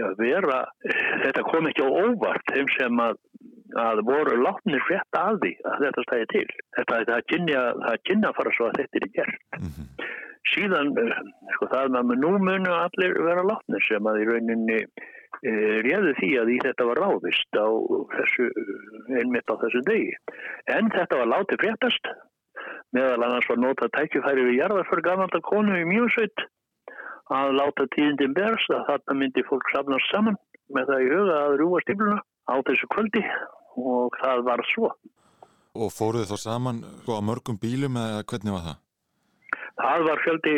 [0.07, 0.61] að vera
[1.23, 3.19] þetta kom ekki á óvart þeim sem að,
[3.83, 6.47] að voru látnir frétta að því að þetta stæði til.
[6.79, 9.45] Þetta það kynja, það kynja fara svo að þetta er gert.
[9.59, 10.09] Mm -hmm.
[10.55, 10.91] síðan
[11.53, 15.51] sko það með nú munu allir vera látnir sem að í rauninni e,
[15.85, 17.69] réðu því að í þetta var ráðist á
[18.15, 18.49] þessu
[19.13, 20.17] einmitt á þessum degi.
[20.73, 22.11] En þetta var látið fréttast
[22.95, 26.45] meðal annars var notað tækifæri við jarðarför gammalda konu í mjögsveit
[27.29, 30.37] að láta tíðindin berst að þarna myndi fólk safnast saman
[30.73, 33.23] með það í huga að rúa stífluna á þessu kvöldi
[33.77, 34.91] og það var svo.
[35.77, 38.79] Og fóruð þá saman sko, á mörgum bílum eða hvernig var það?
[39.79, 40.53] Það var fjöldi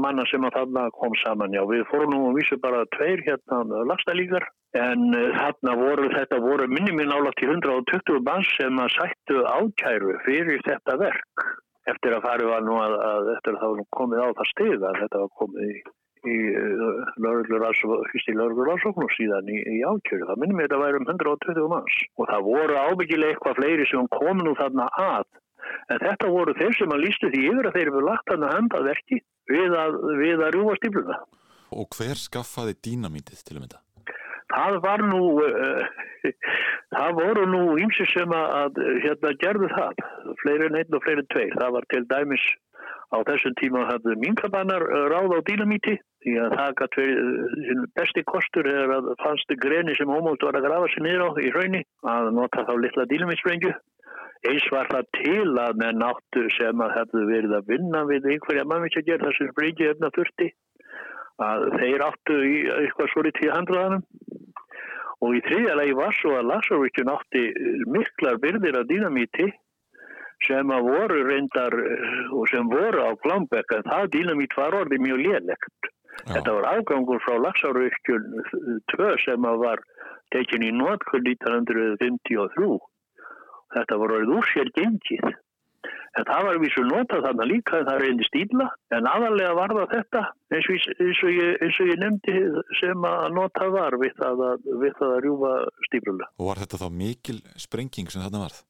[0.00, 1.60] manna sem að þarna kom saman, já.
[1.68, 4.46] Við fórum nú og vísu bara tveir hérna lagstælíkar
[4.80, 9.44] en uh, þarna voru þetta voru minni minn álagt í 120 manns sem að sættu
[9.44, 11.46] ákæru fyrir þetta verk
[11.90, 14.88] eftir að farið var nú að, að eftir að það var komið á það stið
[14.90, 15.78] að þetta var komið í
[16.26, 16.36] í
[17.22, 20.26] lauruglurarsókn og síðan í, í ákjöru.
[20.26, 23.88] Það minnum ég að það væri um 120 manns og það voru ábyggilega eitthvað fleiri
[23.90, 25.26] sem kom nú þarna að
[25.94, 28.54] en þetta voru þeir sem að lístu því yfir að þeir eru lagt hann að
[28.58, 29.98] henda verki við að,
[30.36, 31.18] að rjúa stífluna.
[31.76, 33.85] Og hver skaffaði dínamítið til að mynda?
[34.52, 36.04] Það var nú, uh,
[36.94, 40.04] það voru nú ímsi sem að hérna gerðu það,
[40.42, 41.56] fleiri en einn og fleiri en tveir.
[41.58, 42.46] Það var til dæmis
[43.14, 44.82] á þessum tíma hafðu minkabannar
[45.12, 50.10] ráð á dínamíti því að það gæti verið besti kostur er að fannstu greni sem
[50.10, 51.82] ómótt var að grafa sér niður á í hraunni
[52.14, 53.74] að nota þá litla dínamítsprengju.
[54.46, 58.66] Eins var það til að með náttu sem að hefðu verið að vinna við einhverja
[58.68, 60.50] mannvits að gera þessum sprengju efna þurfti
[61.42, 64.04] að þeir áttu í eitthvað svolítið í handraðanum
[65.24, 67.44] og í þriðja lagi var svo að Lasaríkjun átti
[67.92, 69.50] miklar byrðir af dínamíti
[70.44, 71.76] sem að voru reyndar
[72.36, 75.92] og sem voru á Glambekk en það dínamít var orðið mjög lélægt.
[76.26, 78.26] Þetta var ágangur frá Laxárvirkjun
[78.92, 79.82] 2 sem að var
[80.34, 82.78] tekin í nótkull 1953.
[83.76, 85.36] Þetta var orðið úr sér gengið.
[86.16, 90.22] En það var vísu notað þarna líka það reyndi stíla en aðalega var það þetta
[90.56, 92.36] eins og, eins og, ég, eins og ég nefndi
[92.80, 95.52] sem að notað var við það að, við það að rjúfa
[95.88, 96.30] stíluna.
[96.40, 98.62] Og var þetta þá mikil sprenging sem þarna varð?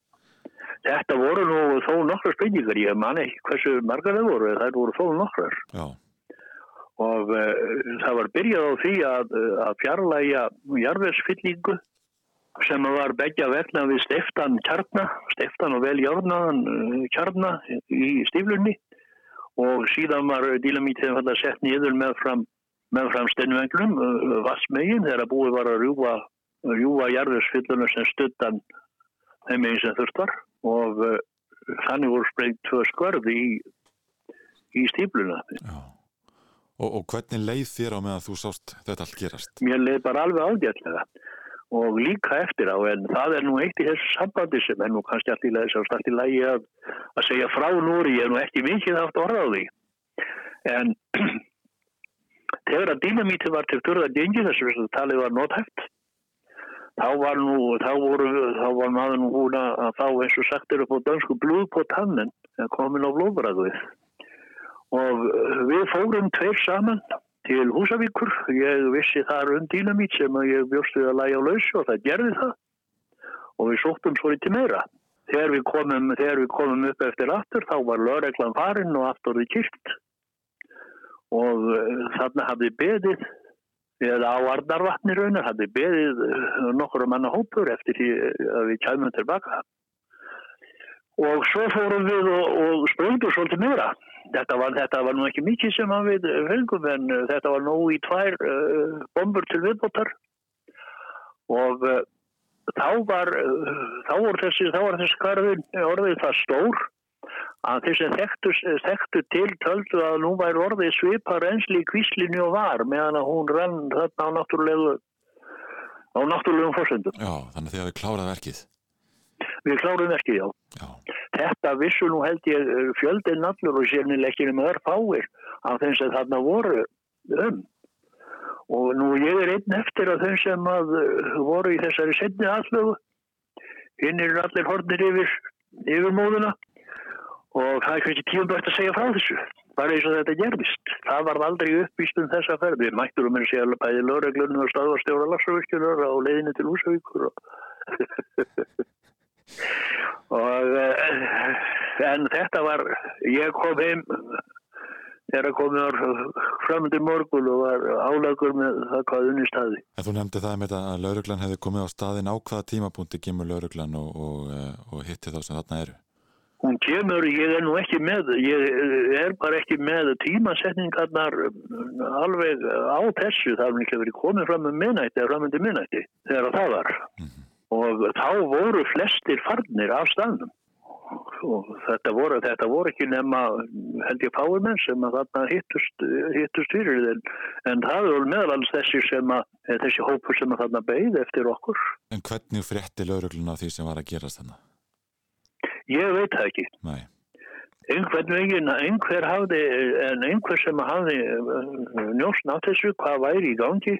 [0.87, 4.97] Þetta voru nú þó nokkrar spurningar, ég man ekki hversu margar það voru, það voru
[4.99, 5.57] þó nokkrar.
[5.75, 5.87] Já.
[7.07, 7.51] Og uh,
[8.03, 9.35] það var byrjað á því að,
[9.67, 10.45] að fjarlæga
[10.83, 11.75] jarðversfyllingu
[12.65, 17.61] sem var begja vegna við Steftan Kjarnar, Steftan og vel Járnaðan uh, Kjarnar
[17.93, 18.77] í stíflunni
[19.61, 22.43] og síðan var dílamítið að sett nýður með fram,
[22.93, 23.95] með fram stennvenglum,
[24.45, 26.13] vassmegin, þegar búið var að rjúa,
[26.77, 28.61] rjúa jarðversfylluna sem stuttan
[29.49, 30.35] þeim einn sem þurftar
[30.69, 31.17] og uh,
[31.89, 33.49] þannig voru sprengt tvö skörði í,
[34.77, 35.41] í stípluna.
[36.77, 39.65] Og, og hvernig leið þér á með að þú sást þetta allt gerast?
[39.65, 41.07] Mér leið bara alveg ágætlega
[41.75, 45.03] og líka eftir á en það er nú eitt í þessu sambandi sem er nú
[45.07, 46.63] kannski allt í lagi allt í lagi að,
[47.19, 49.65] að segja frá núri, ég er nú ekki mikið haft orða á því
[50.77, 50.95] en
[52.71, 55.87] þegar að dýnamíti var til þurða gengi þess að talið var nóthæft
[56.97, 60.73] þá var nú, þá voru, þá var maður nú hún að þá eins og sagt
[60.73, 62.33] er upp á dansku blúð på tannen,
[62.73, 63.77] komin á blóðbræðuð.
[64.97, 65.25] Og
[65.69, 67.03] við fórum tveir saman
[67.47, 71.89] til Húsavíkur, ég vissi þar um dýnamít sem ég bjóstu að læja á lausu og
[71.89, 72.55] það gerði það.
[73.57, 74.83] Og við sóttum svo litið meira.
[75.31, 79.47] Þegar við, komum, þegar við komum upp eftir aftur þá var lögreglan farin og afturði
[79.55, 79.97] kyrkt
[81.35, 81.65] og
[82.15, 83.25] þarna hafði beðið
[84.07, 88.11] eða á Arnarvatni raunar hafði beðið eh, nokkur um manna hópur eftir því
[88.61, 89.63] að við kæmum tilbaka
[91.17, 93.89] og svo fórum við og, og spröngum svolítið meira
[94.35, 97.77] þetta var, þetta var nú ekki mikið sem við fengum en eh, þetta var nú
[97.95, 100.13] í tvær uh, bombur til viðbótar
[101.53, 102.03] og uh,
[102.75, 106.85] þá var uh, þá var þessi, þessi karfin orðið það stór
[107.67, 108.53] að sem þekktu,
[108.85, 113.29] þekktu til töldu að nú væri orðið svipar einsli í kvíslinni og var meðan að
[113.31, 114.95] hún rann þarna á náttúrulegu
[116.17, 117.19] á náttúrulegum fórsöndum.
[117.19, 118.61] Já, þannig að þið hafið klárað verkið.
[119.67, 120.47] Við kláruðum verkið, já.
[120.81, 121.15] já.
[121.37, 125.27] Þetta vissu nú held ég eh, fjöldin allur og sérnilegginu með örf áir
[125.67, 126.85] af þeim sem þarna voru
[127.47, 127.65] um.
[128.77, 132.49] Og nú ég er einn eftir að þeim sem að eh, voru í þessari setni
[132.51, 132.95] aðlögu
[134.05, 135.37] hinn er allir hornir yfir,
[135.87, 136.55] yfir móðuna
[137.57, 139.37] og það er kannski tíum bært að segja frá þessu
[139.77, 143.49] bara eins og þetta gerðist það var aldrei uppvíst um þessa ferð við um að
[143.51, 147.43] segja alveg bæði lögreglunum og staðvarstjóra Larsavöskjunar á leiðinu til Úsavíkur og,
[150.37, 151.57] og eh,
[152.13, 152.83] en þetta var
[153.31, 154.05] ég kom heim
[155.33, 156.01] þegar komið
[156.67, 160.75] framöndi morgun og var álagur með það hvað unni staði En þú nefndi það með
[160.79, 165.07] að lauruglan hefði komið á staðin á hvaða tímapunkti gemur lauruglan og, og, eh, og
[165.09, 165.97] hitti þá sem þarna eru?
[166.65, 168.63] Hún kemur, ég er nú ekki með ég
[169.21, 171.35] er bara ekki með tímasetningarnar
[172.23, 176.03] alveg á þessu, það er ekki verið komið fram með minnætti eða fram með minnætti
[176.31, 176.91] þegar það var.
[177.21, 177.46] Mm -hmm.
[177.75, 180.53] Og þá voru flestir farnir af staðnum
[181.47, 183.43] og þetta voru, þetta voru ekki nema
[184.09, 187.21] held ég fáimenn sem að þarna hittust, hittust fyrir en,
[187.71, 189.45] en það voru meðalans þessi sem að
[189.85, 191.83] þessi hópur sem að þarna beigð eftir okkur
[192.15, 194.59] En hvernig frétti laurugluna því sem var að gerast þarna?
[195.91, 196.67] Ég veit það ekki.
[196.87, 197.03] Nei.
[197.95, 199.63] Einhvern veginn, einhver hafði,
[200.09, 203.95] en einhver sem hafði uh, njósn á þessu, hvað væri í gangi,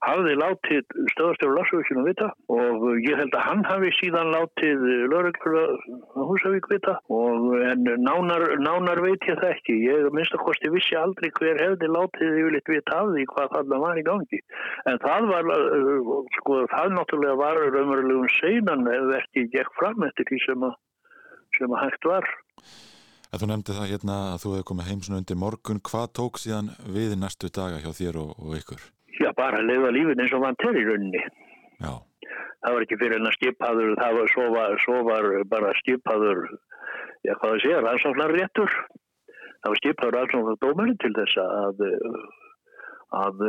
[0.00, 5.58] hafði látið stöðastjóru Larsvíkinu vita og ég held að hann hafi síðan látið Lörgur
[6.16, 9.76] Húsavík vita og en nánar, nánar veit ég það ekki.
[9.84, 13.80] Ég minnst að kosti vissi aldrei hver hefði látið yfirleitt vita af því hvað þarna
[13.84, 14.44] var í gangi.
[14.88, 20.32] En það var, uh, sko, það náttúrulega var raunverulegum seinan ef ekki gekk fram eftir
[20.32, 20.78] því sem að
[21.58, 22.32] sem að hægt var.
[23.30, 25.78] Þú nefndi það hérna að þú hefði komið heim svona undir morgun.
[25.86, 28.82] Hvað tók síðan við næstu daga hjá þér og, og ykkur?
[29.22, 31.22] Já, bara að leiða lífin eins og vann til í rauninni.
[31.78, 31.92] Já.
[32.60, 36.42] Það var ekki fyrir en að skipaður, það var svo var, svo var bara skipaður,
[37.24, 38.76] já hvað það sé, rannsóknar réttur.
[39.46, 41.86] Það var skipaður rannsóknar dómarinn til þess að,
[43.22, 43.48] að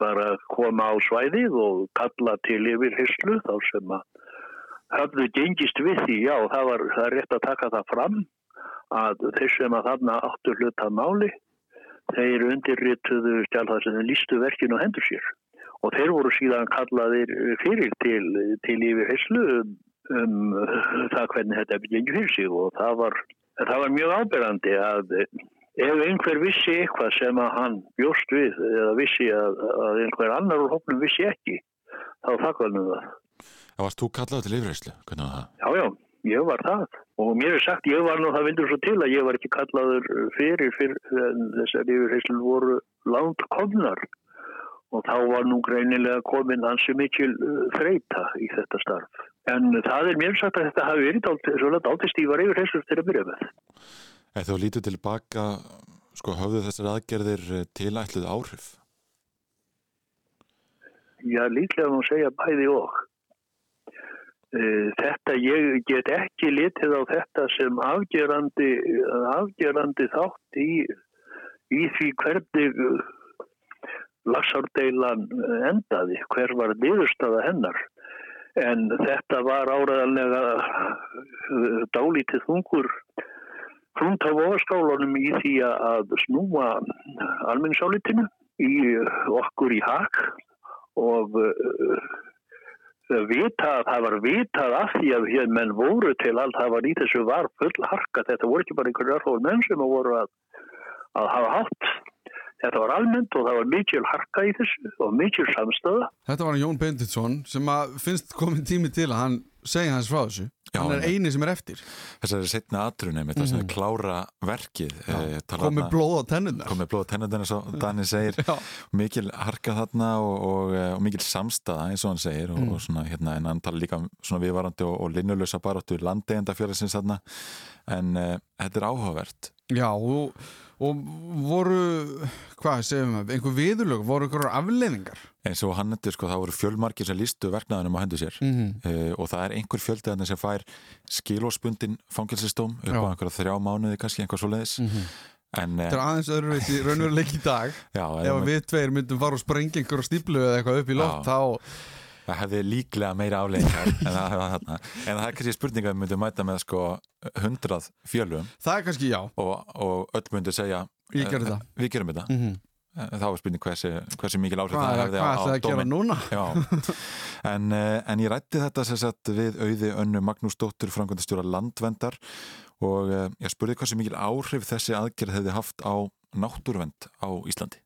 [0.00, 4.08] bara koma á svæðið og kalla til yfir hyrslu þá sem að
[4.96, 8.22] hafðu gengist við því, já, það var það rétt að taka það fram
[8.96, 11.30] að þeir sem að þarna áttur hlutað máli,
[12.16, 15.30] þeir undirrituðu stjálfað sem þeir lístu verkinu og hendur sér
[15.82, 17.32] og þeir voru síðan kallaðir
[17.62, 18.26] fyrir til,
[18.66, 19.72] til yfir heyslu um,
[20.18, 20.36] um
[21.14, 23.18] það hvernig þetta gengur fyrir sig og það var,
[23.62, 25.16] það var mjög ábyrgandi að
[25.80, 30.64] ef einhver vissi eitthvað sem að hann bjóst við eða vissi að, að einhver annar
[30.66, 31.58] úr hóknum vissi ekki,
[32.22, 33.10] þá þakkaðum við það.
[33.72, 35.46] Það varst þú kallað til yfirreyslu, hvernig var það?
[35.62, 35.86] Já, já,
[36.28, 36.86] ég var það
[37.22, 39.52] og mér er sagt, ég var nú, það vildur svo til að ég var ekki
[39.54, 40.08] kallaður
[40.38, 40.98] fyrir, fyrir
[41.58, 42.78] þessar yfirreyslu voru
[43.10, 44.02] langt komnar
[44.92, 49.22] og þá var nú greinilega komin hansi mikil uh, þreita í þetta starf.
[49.50, 51.30] En það er mér sagt að þetta hafi verið
[51.62, 53.46] svolítið áltistífar yfirreyslu til að byrja með.
[54.32, 55.46] Eða þú lítur tilbaka,
[56.20, 58.68] sko, höfðu þessar aðgerðir eh, tilætluð áhrif?
[61.22, 63.02] Já, líklega má segja bæði og.
[64.52, 68.72] Eh, þetta, ég get ekki litið á þetta sem afgerandi,
[69.32, 70.84] afgerandi þátt í,
[71.72, 72.82] í því hvernig
[74.28, 75.24] lagsárdeilan
[75.70, 77.80] endaði, hver var niðurstaða hennar.
[78.60, 82.90] En þetta var áraðanlega eh, dálítið þungur
[83.96, 86.74] hrúnt á voðaskálanum í því að snúa
[87.48, 88.26] almenningsálitinu
[88.60, 88.74] í
[89.40, 90.20] okkur í hak
[91.00, 91.40] og
[93.30, 96.94] vitað, það var vitað af því að hér menn voru til allt, það var í
[97.00, 100.32] þessu var full harka, þetta voru ekki bara einhverju örfóður menn sem voru að,
[101.20, 101.92] að hafa hátt
[102.62, 106.10] Þetta var almennt og það var mikil harka í þessu og mikil samstöða.
[106.30, 110.24] Þetta var Jón Benditsson sem að finnst komin tími til að hann segja hans frá
[110.24, 110.48] þessu.
[110.72, 111.80] Já, hann er eini sem er eftir.
[112.22, 114.94] Þessari setna atrunum, þetta mm sem er klára verkið.
[115.04, 116.70] Eh, komið blóð á tennundar.
[116.70, 118.38] Komið blóð á tennundar eins og Dani segir.
[119.02, 122.72] mikil harka þarna og, og, eh, og mikil samstæða eins og hann segir og, mm.
[122.72, 126.96] og svona hérna en hann tala líka um svona viðvarandi og linnulösa baróttu landegenda fjörðsins
[126.96, 127.20] þarna
[127.92, 129.52] en uh, þetta er áhugavert.
[129.72, 130.32] Já og
[130.82, 131.02] Og
[131.46, 131.80] voru,
[132.58, 135.20] hvað segjum við, einhver viðurlög, voru einhverjar afleiningar?
[135.46, 138.52] Eins og hann endur, sko, það voru fjölmarkir sem lístu verknaðunum á hendu sér mm
[138.56, 138.70] -hmm.
[138.90, 140.64] uh, og það er einhver fjöldaðan sem fær
[141.10, 144.78] skilóspundin fangilsistóm upp á einhverja þrjá mánuði kannski, einhver svo leiðis.
[144.78, 145.06] Mm -hmm.
[145.52, 149.42] En, það er aðeins öðruveiti raunveruleik í dag já, ef við tveir myndum fara og
[149.42, 151.38] sprengja einhverju stíplu eða eitthvað upp í loft þá
[152.26, 156.46] það hefði líklega meira afleggingar en, en það er kannski spurninga að við myndum mæta
[156.46, 156.82] með sko
[157.42, 159.20] hundrað fjölum það er kannski já.
[159.36, 159.54] Og,
[159.86, 161.32] og öll myndur segja við
[161.92, 162.26] gerum þetta.
[162.28, 163.18] mm -hmm.
[163.20, 165.92] þá er spurning hversi, hversi mikil áhrif Hva, það hefði á, á dómin
[167.52, 172.18] en, eh, en ég rætti þetta sagt, við auði önnu Magnús Dóttur frangvöndastjóra Landvendar
[172.80, 177.80] og eh, ég spurði hversi mikil áhrif þessi aðgerð hefði haft á náttúruvend á Íslandi.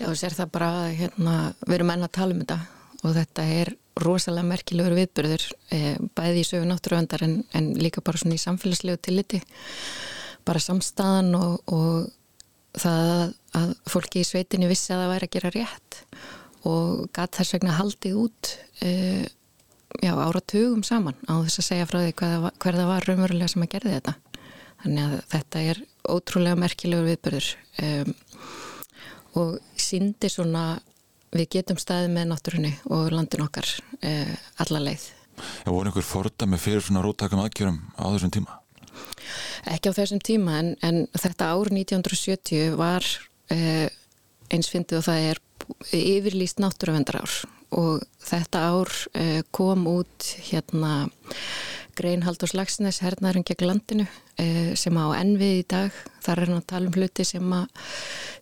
[0.00, 1.34] Já, þess er það bara hérna,
[1.66, 2.58] við erum enna að tala um þetta
[3.04, 5.46] og þetta er rosalega merkilegur viðbyrður
[5.76, 9.40] eh, bæði í sögu náttúruvendar en, en líka bara svona í samfélagslegu tilliti.
[10.44, 15.54] Bara samstæðan og, og það að fólki í sveitinni vissi að það væri að gera
[15.54, 16.00] rétt
[16.66, 18.52] og gæt þess vegna haldið út
[18.82, 19.24] eh,
[20.02, 23.66] já, áratugum saman á þess að segja frá því hver, hver það var raunverulega sem
[23.66, 24.14] að gerði þetta.
[24.84, 25.82] Þannig að þetta er
[26.14, 27.50] ótrúlega merkilegur viðbyrður
[27.84, 28.10] um,
[29.40, 30.64] og síndi svona
[31.34, 33.68] við getum staðið með náttúrunni og landin okkar
[34.06, 35.08] eh, alla leið.
[35.64, 38.60] Það voru einhver fordami fyrir svona róttakum aðgjörum á þessum tíma?
[39.74, 43.06] Ekki á þessum tíma en, en þetta ár 1970 var
[43.50, 43.88] eh,
[44.52, 45.42] eins fyndið og það er
[45.96, 47.36] yfirlýst náttúruvendar ár
[47.74, 51.08] og þetta ár eh, kom út hérna
[51.98, 54.06] Grein Haldur Slagsnes, hernaðurinn gegn landinu
[54.40, 56.00] eh, sem á ennvið í dag.
[56.24, 57.92] Þar er hann að tala um hluti sem að,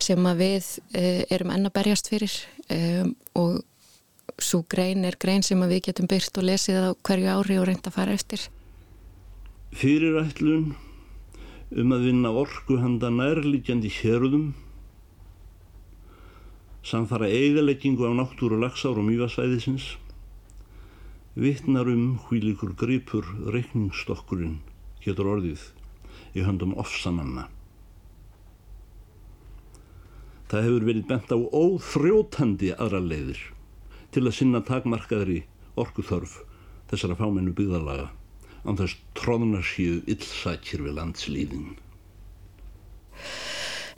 [0.03, 2.35] sem að við eh, erum enn að berjast fyrir
[2.73, 3.61] um, og
[4.43, 7.93] svo grein er grein sem við getum byrkt og lesið á hverju ári og reynda
[7.93, 8.49] að fara eftir.
[9.77, 10.73] Fyrirætlun
[11.73, 14.53] um að vinna orku handa nærlíkjandi hérðum
[16.83, 19.95] samfara eigaleggingu á náttúru lagsár og mývasvæðisins
[21.35, 23.25] vittnar um hvílikur gripur
[23.55, 24.59] reikningsstokkurinn
[25.05, 25.65] héttur orðið
[26.37, 27.47] í höndum ofsananna.
[30.53, 33.41] Það hefur verið bent á óþrjótandi aðra leiðir
[34.13, 35.39] til að sinna takmarkaðri
[35.81, 36.43] orkuþörf
[36.91, 38.11] þessara fámennu byggðalaga
[38.69, 41.73] án þess tróðunar síðu illsækjir við landslíðin.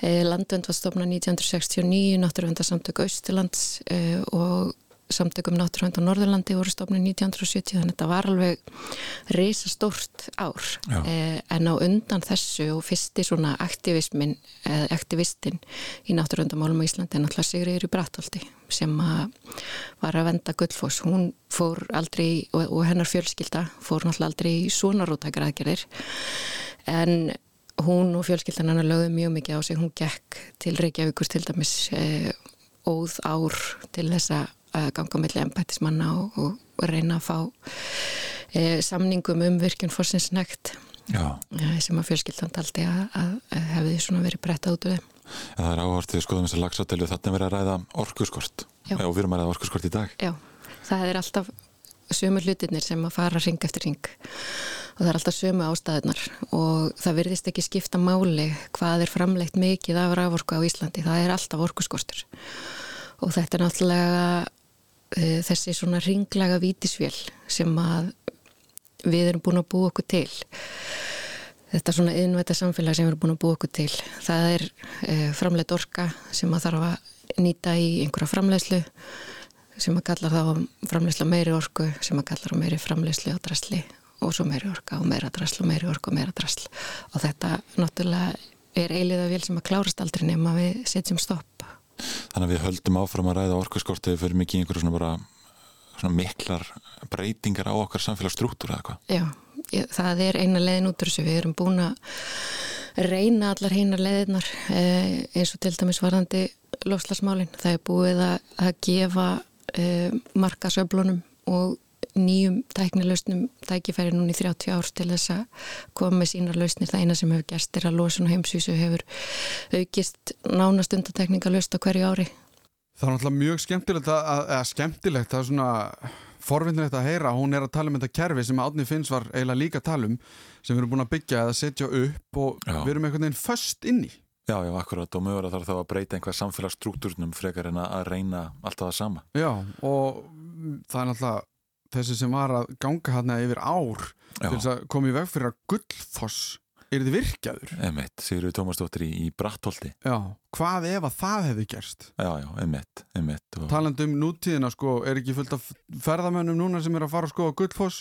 [0.04, 3.82] Eh, Landvend var stofnað 1969, náttúruvendarsamtök Austilands
[4.30, 4.72] og
[5.12, 10.68] samtökum náttúruvend á Norðurlandi voru stofnum 1970 þannig að þetta var alveg reysa stórt ár
[11.04, 14.34] eh, en á undan þessu og fyrsti svona aktivismin
[14.64, 15.60] eða eh, aktivistinn
[16.08, 18.42] í náttúruvendamálum á Íslandi er náttúrulega Sigriður í Brattholti
[18.72, 19.34] sem að
[20.02, 24.72] var að venda Guldfoss, hún fór aldrei og, og hennar fjölskylda fór náttúrulega aldrei í
[24.72, 25.84] svona rótækaraðgerðir
[26.90, 27.34] en
[27.84, 31.74] hún og fjölskyldan hennar lögðu mjög mikið á sig, hún gekk til Reykjavíkur til dæmis
[31.92, 32.30] eh,
[32.86, 33.56] óð ár
[33.92, 34.44] til þessa
[34.74, 37.36] að ganga melli embættismanna og, og reyna að fá
[38.52, 40.74] e, samningum um virkjun fórsinsnægt
[41.14, 45.10] e, sem að fjölskyldan taldi að, að, að hefði svona verið breytta út úr þeim.
[45.24, 48.96] Ja, það er áhort við skoðum þess að lagsátelu þarna verið að ræða orkurskort Já.
[48.98, 50.16] og við erum að ræða orkurskort í dag.
[50.20, 50.32] Já,
[50.84, 51.52] það er alltaf
[52.12, 54.10] sömu hlutinir sem að fara ring eftir ring
[54.94, 56.20] og það er alltaf sömu ástæðunar
[56.54, 61.24] og það verðist ekki skipta máli hvað er framleitt mikið af raforku á Íslandi, það
[61.24, 62.20] er alltaf orkuskortur.
[63.24, 64.28] Og þetta er náttúrulega
[65.16, 67.14] uh, þessi svona ringlaga vítisvél
[67.50, 68.12] sem að
[69.04, 70.28] við erum búin að búa okkur til.
[71.74, 73.90] Þetta svona innvæta samfélag sem við erum búin að búa okkur til.
[74.24, 78.80] Það er uh, framleitt orka sem að þarf að nýta í einhverja framleiðslu
[79.74, 80.30] sem að kalla
[80.86, 83.80] framleiðslu á meiri orku sem að kalla þá meiri framleiðslu á drasli
[84.22, 86.68] og svo meiri orka og meira drasl og meiri orku og meira drasl.
[87.12, 88.36] Og þetta náttúrulega
[88.78, 91.66] er eiliða vil sem að klárast aldrei nema við setjum stopp
[92.02, 95.12] Þannig að við höldum áfram að ræða orkuskortið fyrir mikið einhverju svona bara
[95.94, 96.66] svona miklar
[97.12, 98.98] breytingar á okkar samfélagsstrúttur eða hvað?
[99.12, 99.24] Já,
[99.74, 101.26] ég, það er eina leðin út úr þessu.
[101.26, 101.94] Við erum búin að
[103.10, 106.44] reyna allar heinar leðinar eh, eins og til dæmis varðandi
[106.86, 107.52] lofslagsmálinn.
[107.54, 108.36] Það er búið að,
[108.66, 109.28] að gefa
[109.74, 111.78] eh, markasöflunum og
[112.18, 115.66] nýjum tæknilausnum tækifæri núni í 30 ár til þess að
[115.98, 116.90] koma með sínar lausnir.
[116.90, 119.04] Það eina sem hefur gerst er að losun og heimsvísu hefur
[119.74, 122.28] aukist nánast undatekningalust á hverju ári.
[122.94, 125.70] Það er náttúrulega mjög skemmtilegt að, að skemmtilegt, það er svona
[126.44, 129.60] forvinnilegt að heyra, hún er að tala um þetta kerfi sem Átni Finns var eiginlega
[129.60, 130.18] líka að tala um
[130.60, 132.76] sem við erum búin að byggja eða setja upp og já.
[132.84, 134.12] við erum einhvern veginn först inni.
[134.44, 138.10] Já, já, akkurat og mögur að þarf þá að breyta einhver samfélagsstruktúrnum frekar en að
[138.10, 139.24] reyna alltaf það sama.
[139.32, 139.50] Já,
[139.80, 140.20] og
[140.92, 141.53] það er náttúrulega
[141.94, 144.48] þessi sem var að ganga hérna yfir ár já.
[144.48, 146.42] til þess að koma í veg fyrir að gullfoss
[146.94, 147.72] er þið virkjaður?
[147.88, 149.90] Emmett, Sigurður Tómasdóttir í, í Brattholti.
[150.04, 150.16] Já,
[150.54, 152.08] hvað ef að það hefði gerst?
[152.14, 153.58] Já, já, emmett, emmett.
[153.58, 153.66] Og...
[153.72, 155.68] Taland um nútíðina, sko, er ekki fullt af
[156.04, 158.00] ferðamönnum núna sem er að fara að skoða gullfoss?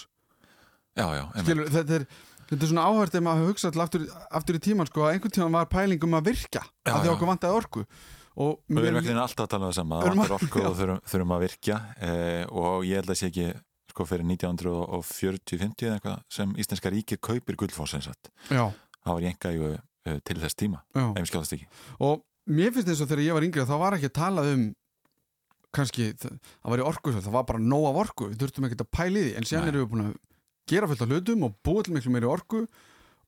[0.94, 1.46] Já, já, emmett.
[1.48, 2.08] Skilur, þetta er,
[2.50, 4.10] þetta er svona áhært ef maður hugsa alltaf aftur,
[4.42, 7.34] aftur í tíman, sko, að einhvern tíman var pælingum að virka, já, að því okkur
[7.34, 7.88] vantæði orku.
[8.44, 11.04] Og við erum ekki alltaf að tala um það sama, það vantar orku og þurfum,
[11.12, 13.52] þurfum að virkja eh, og ég held að sé ekki
[13.94, 18.32] sko fyrir 1940-50 eða eitthvað sem Íslenska ríkir kaupir gullfoss eins og
[19.04, 20.82] það var jenga uh, til þess tíma.
[20.96, 21.68] Ef við skjáðast ekki.
[22.04, 24.66] Og mér finnst eins og þegar ég var yngri þá var ekki að tala um
[25.74, 28.92] kannski það var í orku það var bara nóg af orku, við þurftum ekki að
[28.94, 29.34] pæli því.
[29.38, 30.14] En sér erum við búin að
[30.70, 32.64] gera fullt af hlutum og búið til miklu meiri orku.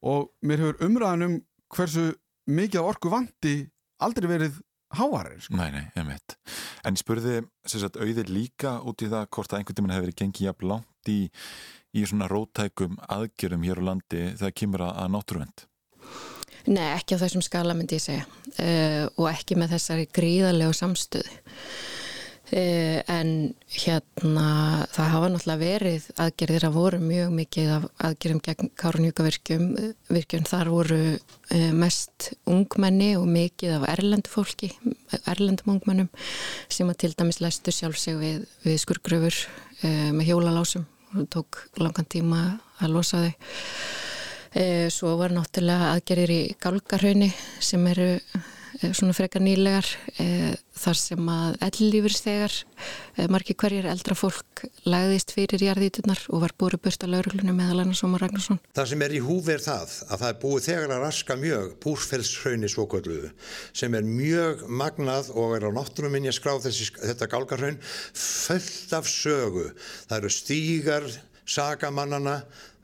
[0.06, 1.38] Og mér hefur umræðan um
[1.74, 2.12] hversu
[2.46, 3.56] mikið af orku vandi
[4.06, 4.60] aldrei verið
[4.94, 5.56] háarir sko.
[5.58, 6.36] Nei, nei, ég veit
[6.86, 10.20] En ég spurði sagt, auðir líka út í það hvort að einhvern tíman hefur verið
[10.22, 11.20] gengið jafn langt í,
[11.96, 15.66] í svona rótækum aðgjörum hér á landi þegar kemur að, að náttúruvend
[16.66, 18.24] Nei, ekki á þessum skala myndi ég segja.
[18.58, 21.36] Uh, og ekki með þessari gríðarlegu samstöðu
[22.54, 23.30] en
[23.74, 29.66] hérna það hafa náttúrulega verið aðgerðir að voru mjög mikið af aðgerðum gegn Kárunjúkavirkjum
[30.14, 34.72] virkjum þar voru eh, mest ungmenni og mikið af erlendu fólki,
[35.26, 36.10] erlendum ungmennum
[36.70, 39.42] sem að til dæmis læstu sjálf sig við, við skurgröfur
[39.82, 40.86] eh, með hjólalásum
[41.16, 42.48] og tók langan tíma
[42.84, 43.34] að losa þau.
[44.92, 47.28] Svo var náttúrulega aðgerðir í Gálgarhaunni
[47.60, 48.55] sem eru Eh,
[48.94, 49.88] svona frekar nýlegar
[50.22, 52.54] e, þar sem að ellífurstegar
[53.16, 57.84] eh, margi hverjir eldra fólk lagðist fyrir jarðítunar og var búið burt á lauruglunum meðal
[57.84, 58.60] annars Ómar Ragnarsson.
[58.76, 61.72] Það sem er í húf er það að það er búið þegar að raska mjög
[61.86, 63.32] búsfellshraunni svokvölduðu
[63.72, 69.10] sem er mjög magnað og er á náttúruminni að skrá þessi, þetta gálgarhraun fullt af
[69.10, 69.70] sögu.
[70.10, 71.10] Það eru stígar
[71.46, 72.40] sagamannana,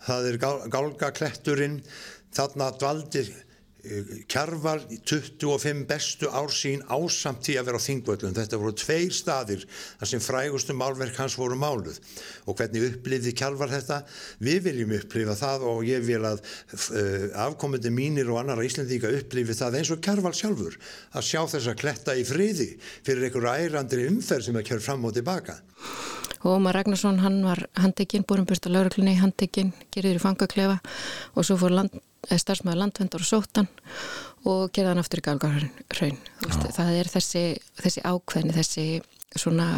[0.06, 0.41] það er
[0.72, 1.82] gálgakletturinn,
[2.32, 3.32] þarna dvaldir
[4.29, 8.36] Kjarval 25 bestu ár sín ásamt því að vera á þingvöldun.
[8.38, 11.97] Þetta voru tveir staðir þar sem frægustu málverk hans voru máluð.
[12.45, 14.01] Og hvernig upplifði Kjarval þetta?
[14.43, 19.57] Við viljum upplifa það og ég vil að uh, afkomandi mínir og annara íslendinga upplifi
[19.57, 20.77] það eins og Kjarval sjálfur.
[21.17, 22.69] Að sjá þess að kletta í friði
[23.01, 25.57] fyrir einhverju ærandri umferð sem að kjör fram og tilbaka.
[26.41, 30.79] Og Ómar Ragnarsson hann var handekinn, búin lauruglunni handekinn, gerður í fangaklefa
[31.36, 31.99] og svo fór land
[32.30, 33.69] starfsmæður landvendar og sótan
[34.47, 36.19] og gerða hann aftur í galgarhraun
[36.76, 37.45] það er þessi,
[37.82, 38.86] þessi ákveðni þessi
[39.38, 39.69] svona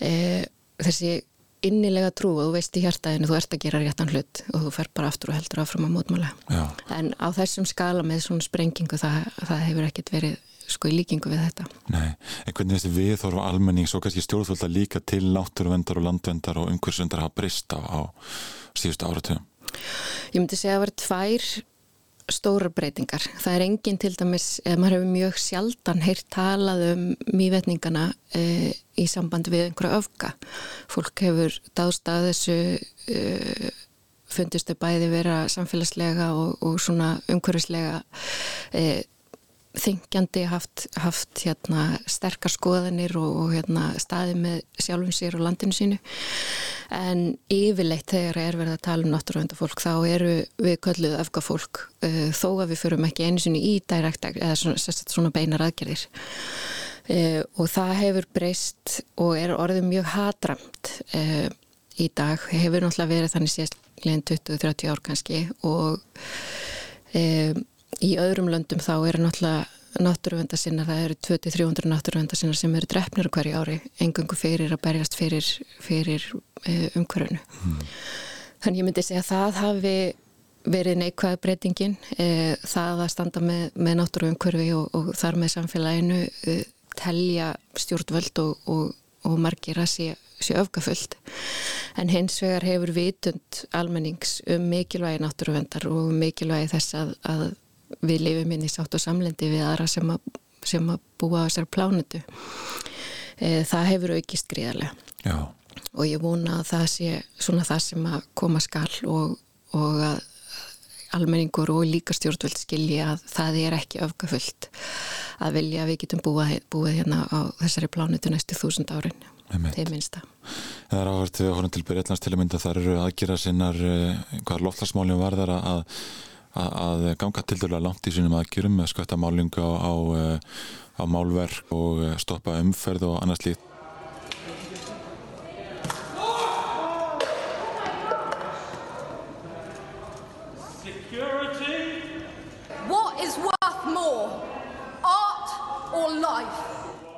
[0.00, 0.44] e,
[0.78, 1.18] þessi
[1.66, 4.74] innilega trú og þú veist í hjartaðinu þú ert að gera réttan hlut og þú
[4.76, 6.62] fer bara aftur og heldur áfram að mótmála Já.
[6.94, 10.36] en á þessum skala með svona sprengingu það, það hefur ekkert verið
[10.68, 11.64] sko í líkingu við þetta.
[11.94, 12.10] Nei,
[12.44, 16.68] en hvernig veist við þorfum almenning svo kannski stjórnvölda líka til náttúruvendar og landvendar og
[16.74, 18.00] umhversvendar hafa brist á, á
[18.76, 19.46] síðustu áratöðum
[20.32, 21.48] Ég myndi segja að það var tvær
[22.28, 23.24] stóra breytingar.
[23.40, 28.42] Það er enginn til dæmis, eða maður hefur mjög sjaldan heyrt talað um mývetningana e,
[29.00, 30.32] í sambandi við einhverja öfka.
[30.92, 32.58] Fólk hefur dást að þessu
[33.08, 33.72] e,
[34.28, 38.02] fundistu bæði vera samfélagslega og, og svona umhverfislega
[38.76, 38.84] e,
[39.82, 45.76] þingjandi haft, haft hérna, sterkar skoðanir og, og hérna, staði með sjálfum sér og landinu
[45.76, 45.98] sínu.
[46.94, 47.22] En
[47.52, 52.48] yfirleitt þegar er verið að tala um náttúruvendafólk þá eru við kölluð öfgafólk uh, þó
[52.50, 56.06] að við förum ekki einu sinni í direkt eða svona, svona beinar aðgerðir.
[57.08, 61.48] Uh, og það hefur breyst og er orðið mjög hatramt uh,
[61.98, 62.40] í dag.
[62.52, 65.98] Hefur náttúrulega verið þannig síðast leginn 20-30 ár kannski og
[67.18, 67.66] um,
[68.04, 69.66] í öðrum löndum þá eru náttúrulega
[69.98, 75.48] náttúruvendasinnar, það eru 20-300 náttúruvendasinnar sem eru drefnir hverju ári engungu fyrir að berjast fyrir,
[75.82, 76.24] fyrir
[76.68, 77.76] e, umhverfunu mm.
[78.62, 79.94] þannig ég myndi segja að það hafi
[80.68, 82.28] verið neikvæð breytingin e,
[82.68, 86.58] það að standa með, með náttúruumhverfi og, og þar með samfélaginu e,
[86.98, 88.90] telja stjórnvöld og, og,
[89.26, 90.10] og margir að sé,
[90.42, 91.16] sé öfgafullt
[91.98, 97.48] en hins vegar hefur vitund almennings um mikilvægi náttúruvendar og mikilvægi þess að, að
[98.00, 101.46] við lifum inn í sátt og samlendi við aðra sem að, sem að búa á
[101.48, 102.22] þessari plánutu
[103.38, 104.92] e, það hefur aukist gríðarlega.
[105.24, 105.38] Já,
[105.94, 109.38] og ég vona að það sé svona það sem að koma skall og,
[109.76, 110.20] og að
[111.16, 114.68] almenningur og líka stjórnvöld skilji að það er ekki öfgafullt
[115.44, 119.16] að vilja að við getum búið, búið hérna á þessari plánutu næstu þúsund árin.
[119.48, 120.20] Til minnsta.
[120.90, 123.78] Það er áhört við að horfum til Breitlands til að mynda þar eru aðgjera sinnar
[123.80, 125.78] eh, hvaða loftlagsmálum var þar að,
[126.58, 129.94] að, ganga til dæla langt í sínum aðgjörum með skvættamálinga á, á,
[130.98, 133.64] á málverk og eh, stoppa umferð og annars líkt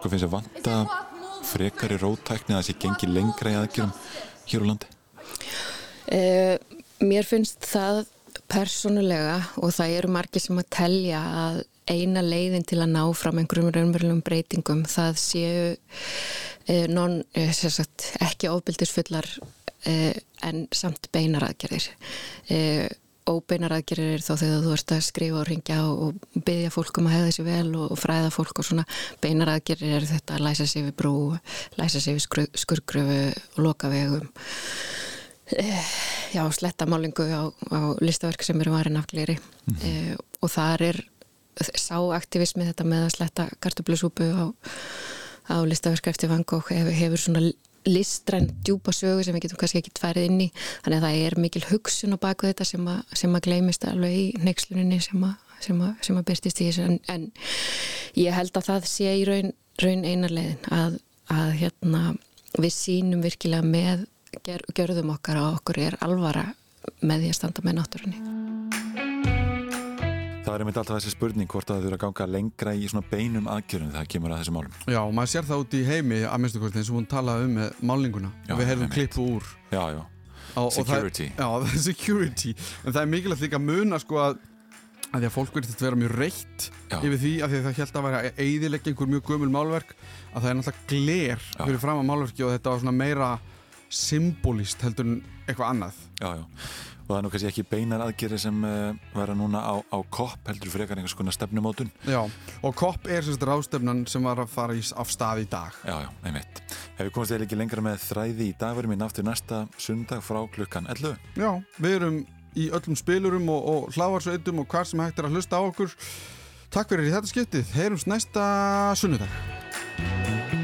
[0.00, 0.76] Hvað finnst þér vanta
[1.44, 3.90] frekar í rótækni að það sé gengi lengra í aðgjörum
[4.48, 4.88] hér á landi?
[6.10, 6.54] Uh,
[7.04, 8.06] mér finnst það
[8.50, 11.60] persónulega og það eru margir sem að telja að
[11.90, 18.12] eina leiðin til að ná fram einhverjum raunverulegum breytingum það séu uh, non, uh, sagt,
[18.22, 19.32] ekki ofbildisfullar
[20.44, 21.86] en samt beinaræðgerðir
[23.30, 27.16] óbeinar aðgerir þá þegar þú ert að skrifa og ringja og byggja fólk um að
[27.16, 28.86] hefða sér vel og fræða fólk og svona.
[29.22, 31.14] Beinar aðgerir er þetta að læsa sér við brú,
[31.78, 33.20] læsa sér við skurgröfu
[33.56, 34.34] og loka vegum eh,
[36.36, 39.86] já, sletta málingu á, á listaverk sem eru varin afgleri mm -hmm.
[39.86, 41.00] e, og þar er
[41.60, 44.44] sáaktivismi þetta með að sletta kartublusúpu á,
[45.50, 47.42] á listaverk eftir vang og hefur, hefur svona
[47.84, 50.48] listræn djúpa sögu sem við getum kannski ekki tværið inn í.
[50.84, 54.16] Þannig að það er mikil hugsun á baku þetta sem að, sem að gleymist alveg
[54.16, 56.88] í nexluninni sem að, sem að, sem að byrstist í þessu.
[56.88, 57.28] En, en
[58.20, 59.52] ég held að það sé í raun,
[59.82, 60.98] raun einarlegin að,
[61.32, 62.02] að hérna,
[62.58, 64.04] við sínum virkilega með
[64.44, 66.50] ger, görðum okkar og okkur er alvara
[67.04, 68.20] með því að standa með náttúrunni
[70.40, 73.06] Það er einmitt alltaf þessi spurning hvort að þau eru að ganga lengra í svona
[73.06, 74.78] beinum aðgjörun þegar það kemur að þessu málum.
[74.90, 77.52] Já, maður sér það út í heimi að minnstu hvort eins og hún talaði um
[77.60, 79.50] með málninguna já, og við heyrðum klippu úr.
[79.70, 80.00] Já, já.
[80.50, 81.28] Á, security.
[81.36, 82.54] Það, já, það er security.
[82.82, 84.40] En það er mikilvægt líka að muna sko að
[85.10, 87.64] að því að fólk verður þetta að vera mjög reitt yfir því að, því að
[87.64, 91.80] það held að vera eidilegge einhver mjög gömul málverk að það er náttúrulega gler fyrir
[91.82, 93.30] fram á málverki og þetta var svona meira
[93.90, 96.00] symbolist heldur en eitthvað annað.
[96.20, 96.46] Já, já.
[97.00, 100.46] Og það er nú kannski ekki beinar aðgeri sem uh, vera núna á, á COP
[100.46, 101.90] heldur frekar einhvers konar stefnumótun.
[102.06, 102.20] Já,
[102.62, 105.74] og COP er sérst ráðstefnan sem var að fara í, af stað í dag.
[105.82, 106.62] Já, já, einmitt.
[107.00, 110.44] Hefur komast eða ekki lengra með þræði í dag verðum við náttúr næsta sundag frá
[110.54, 111.50] klukkan 11 Já,
[111.80, 112.20] við erum
[112.54, 115.98] í öllum spilurum og, og hlávarsveitum og hvar sem hægt er að hlusta á okkur.
[116.70, 118.46] Takk fyrir í þetta skiptið, heyrums næsta
[118.98, 120.59] sunnudag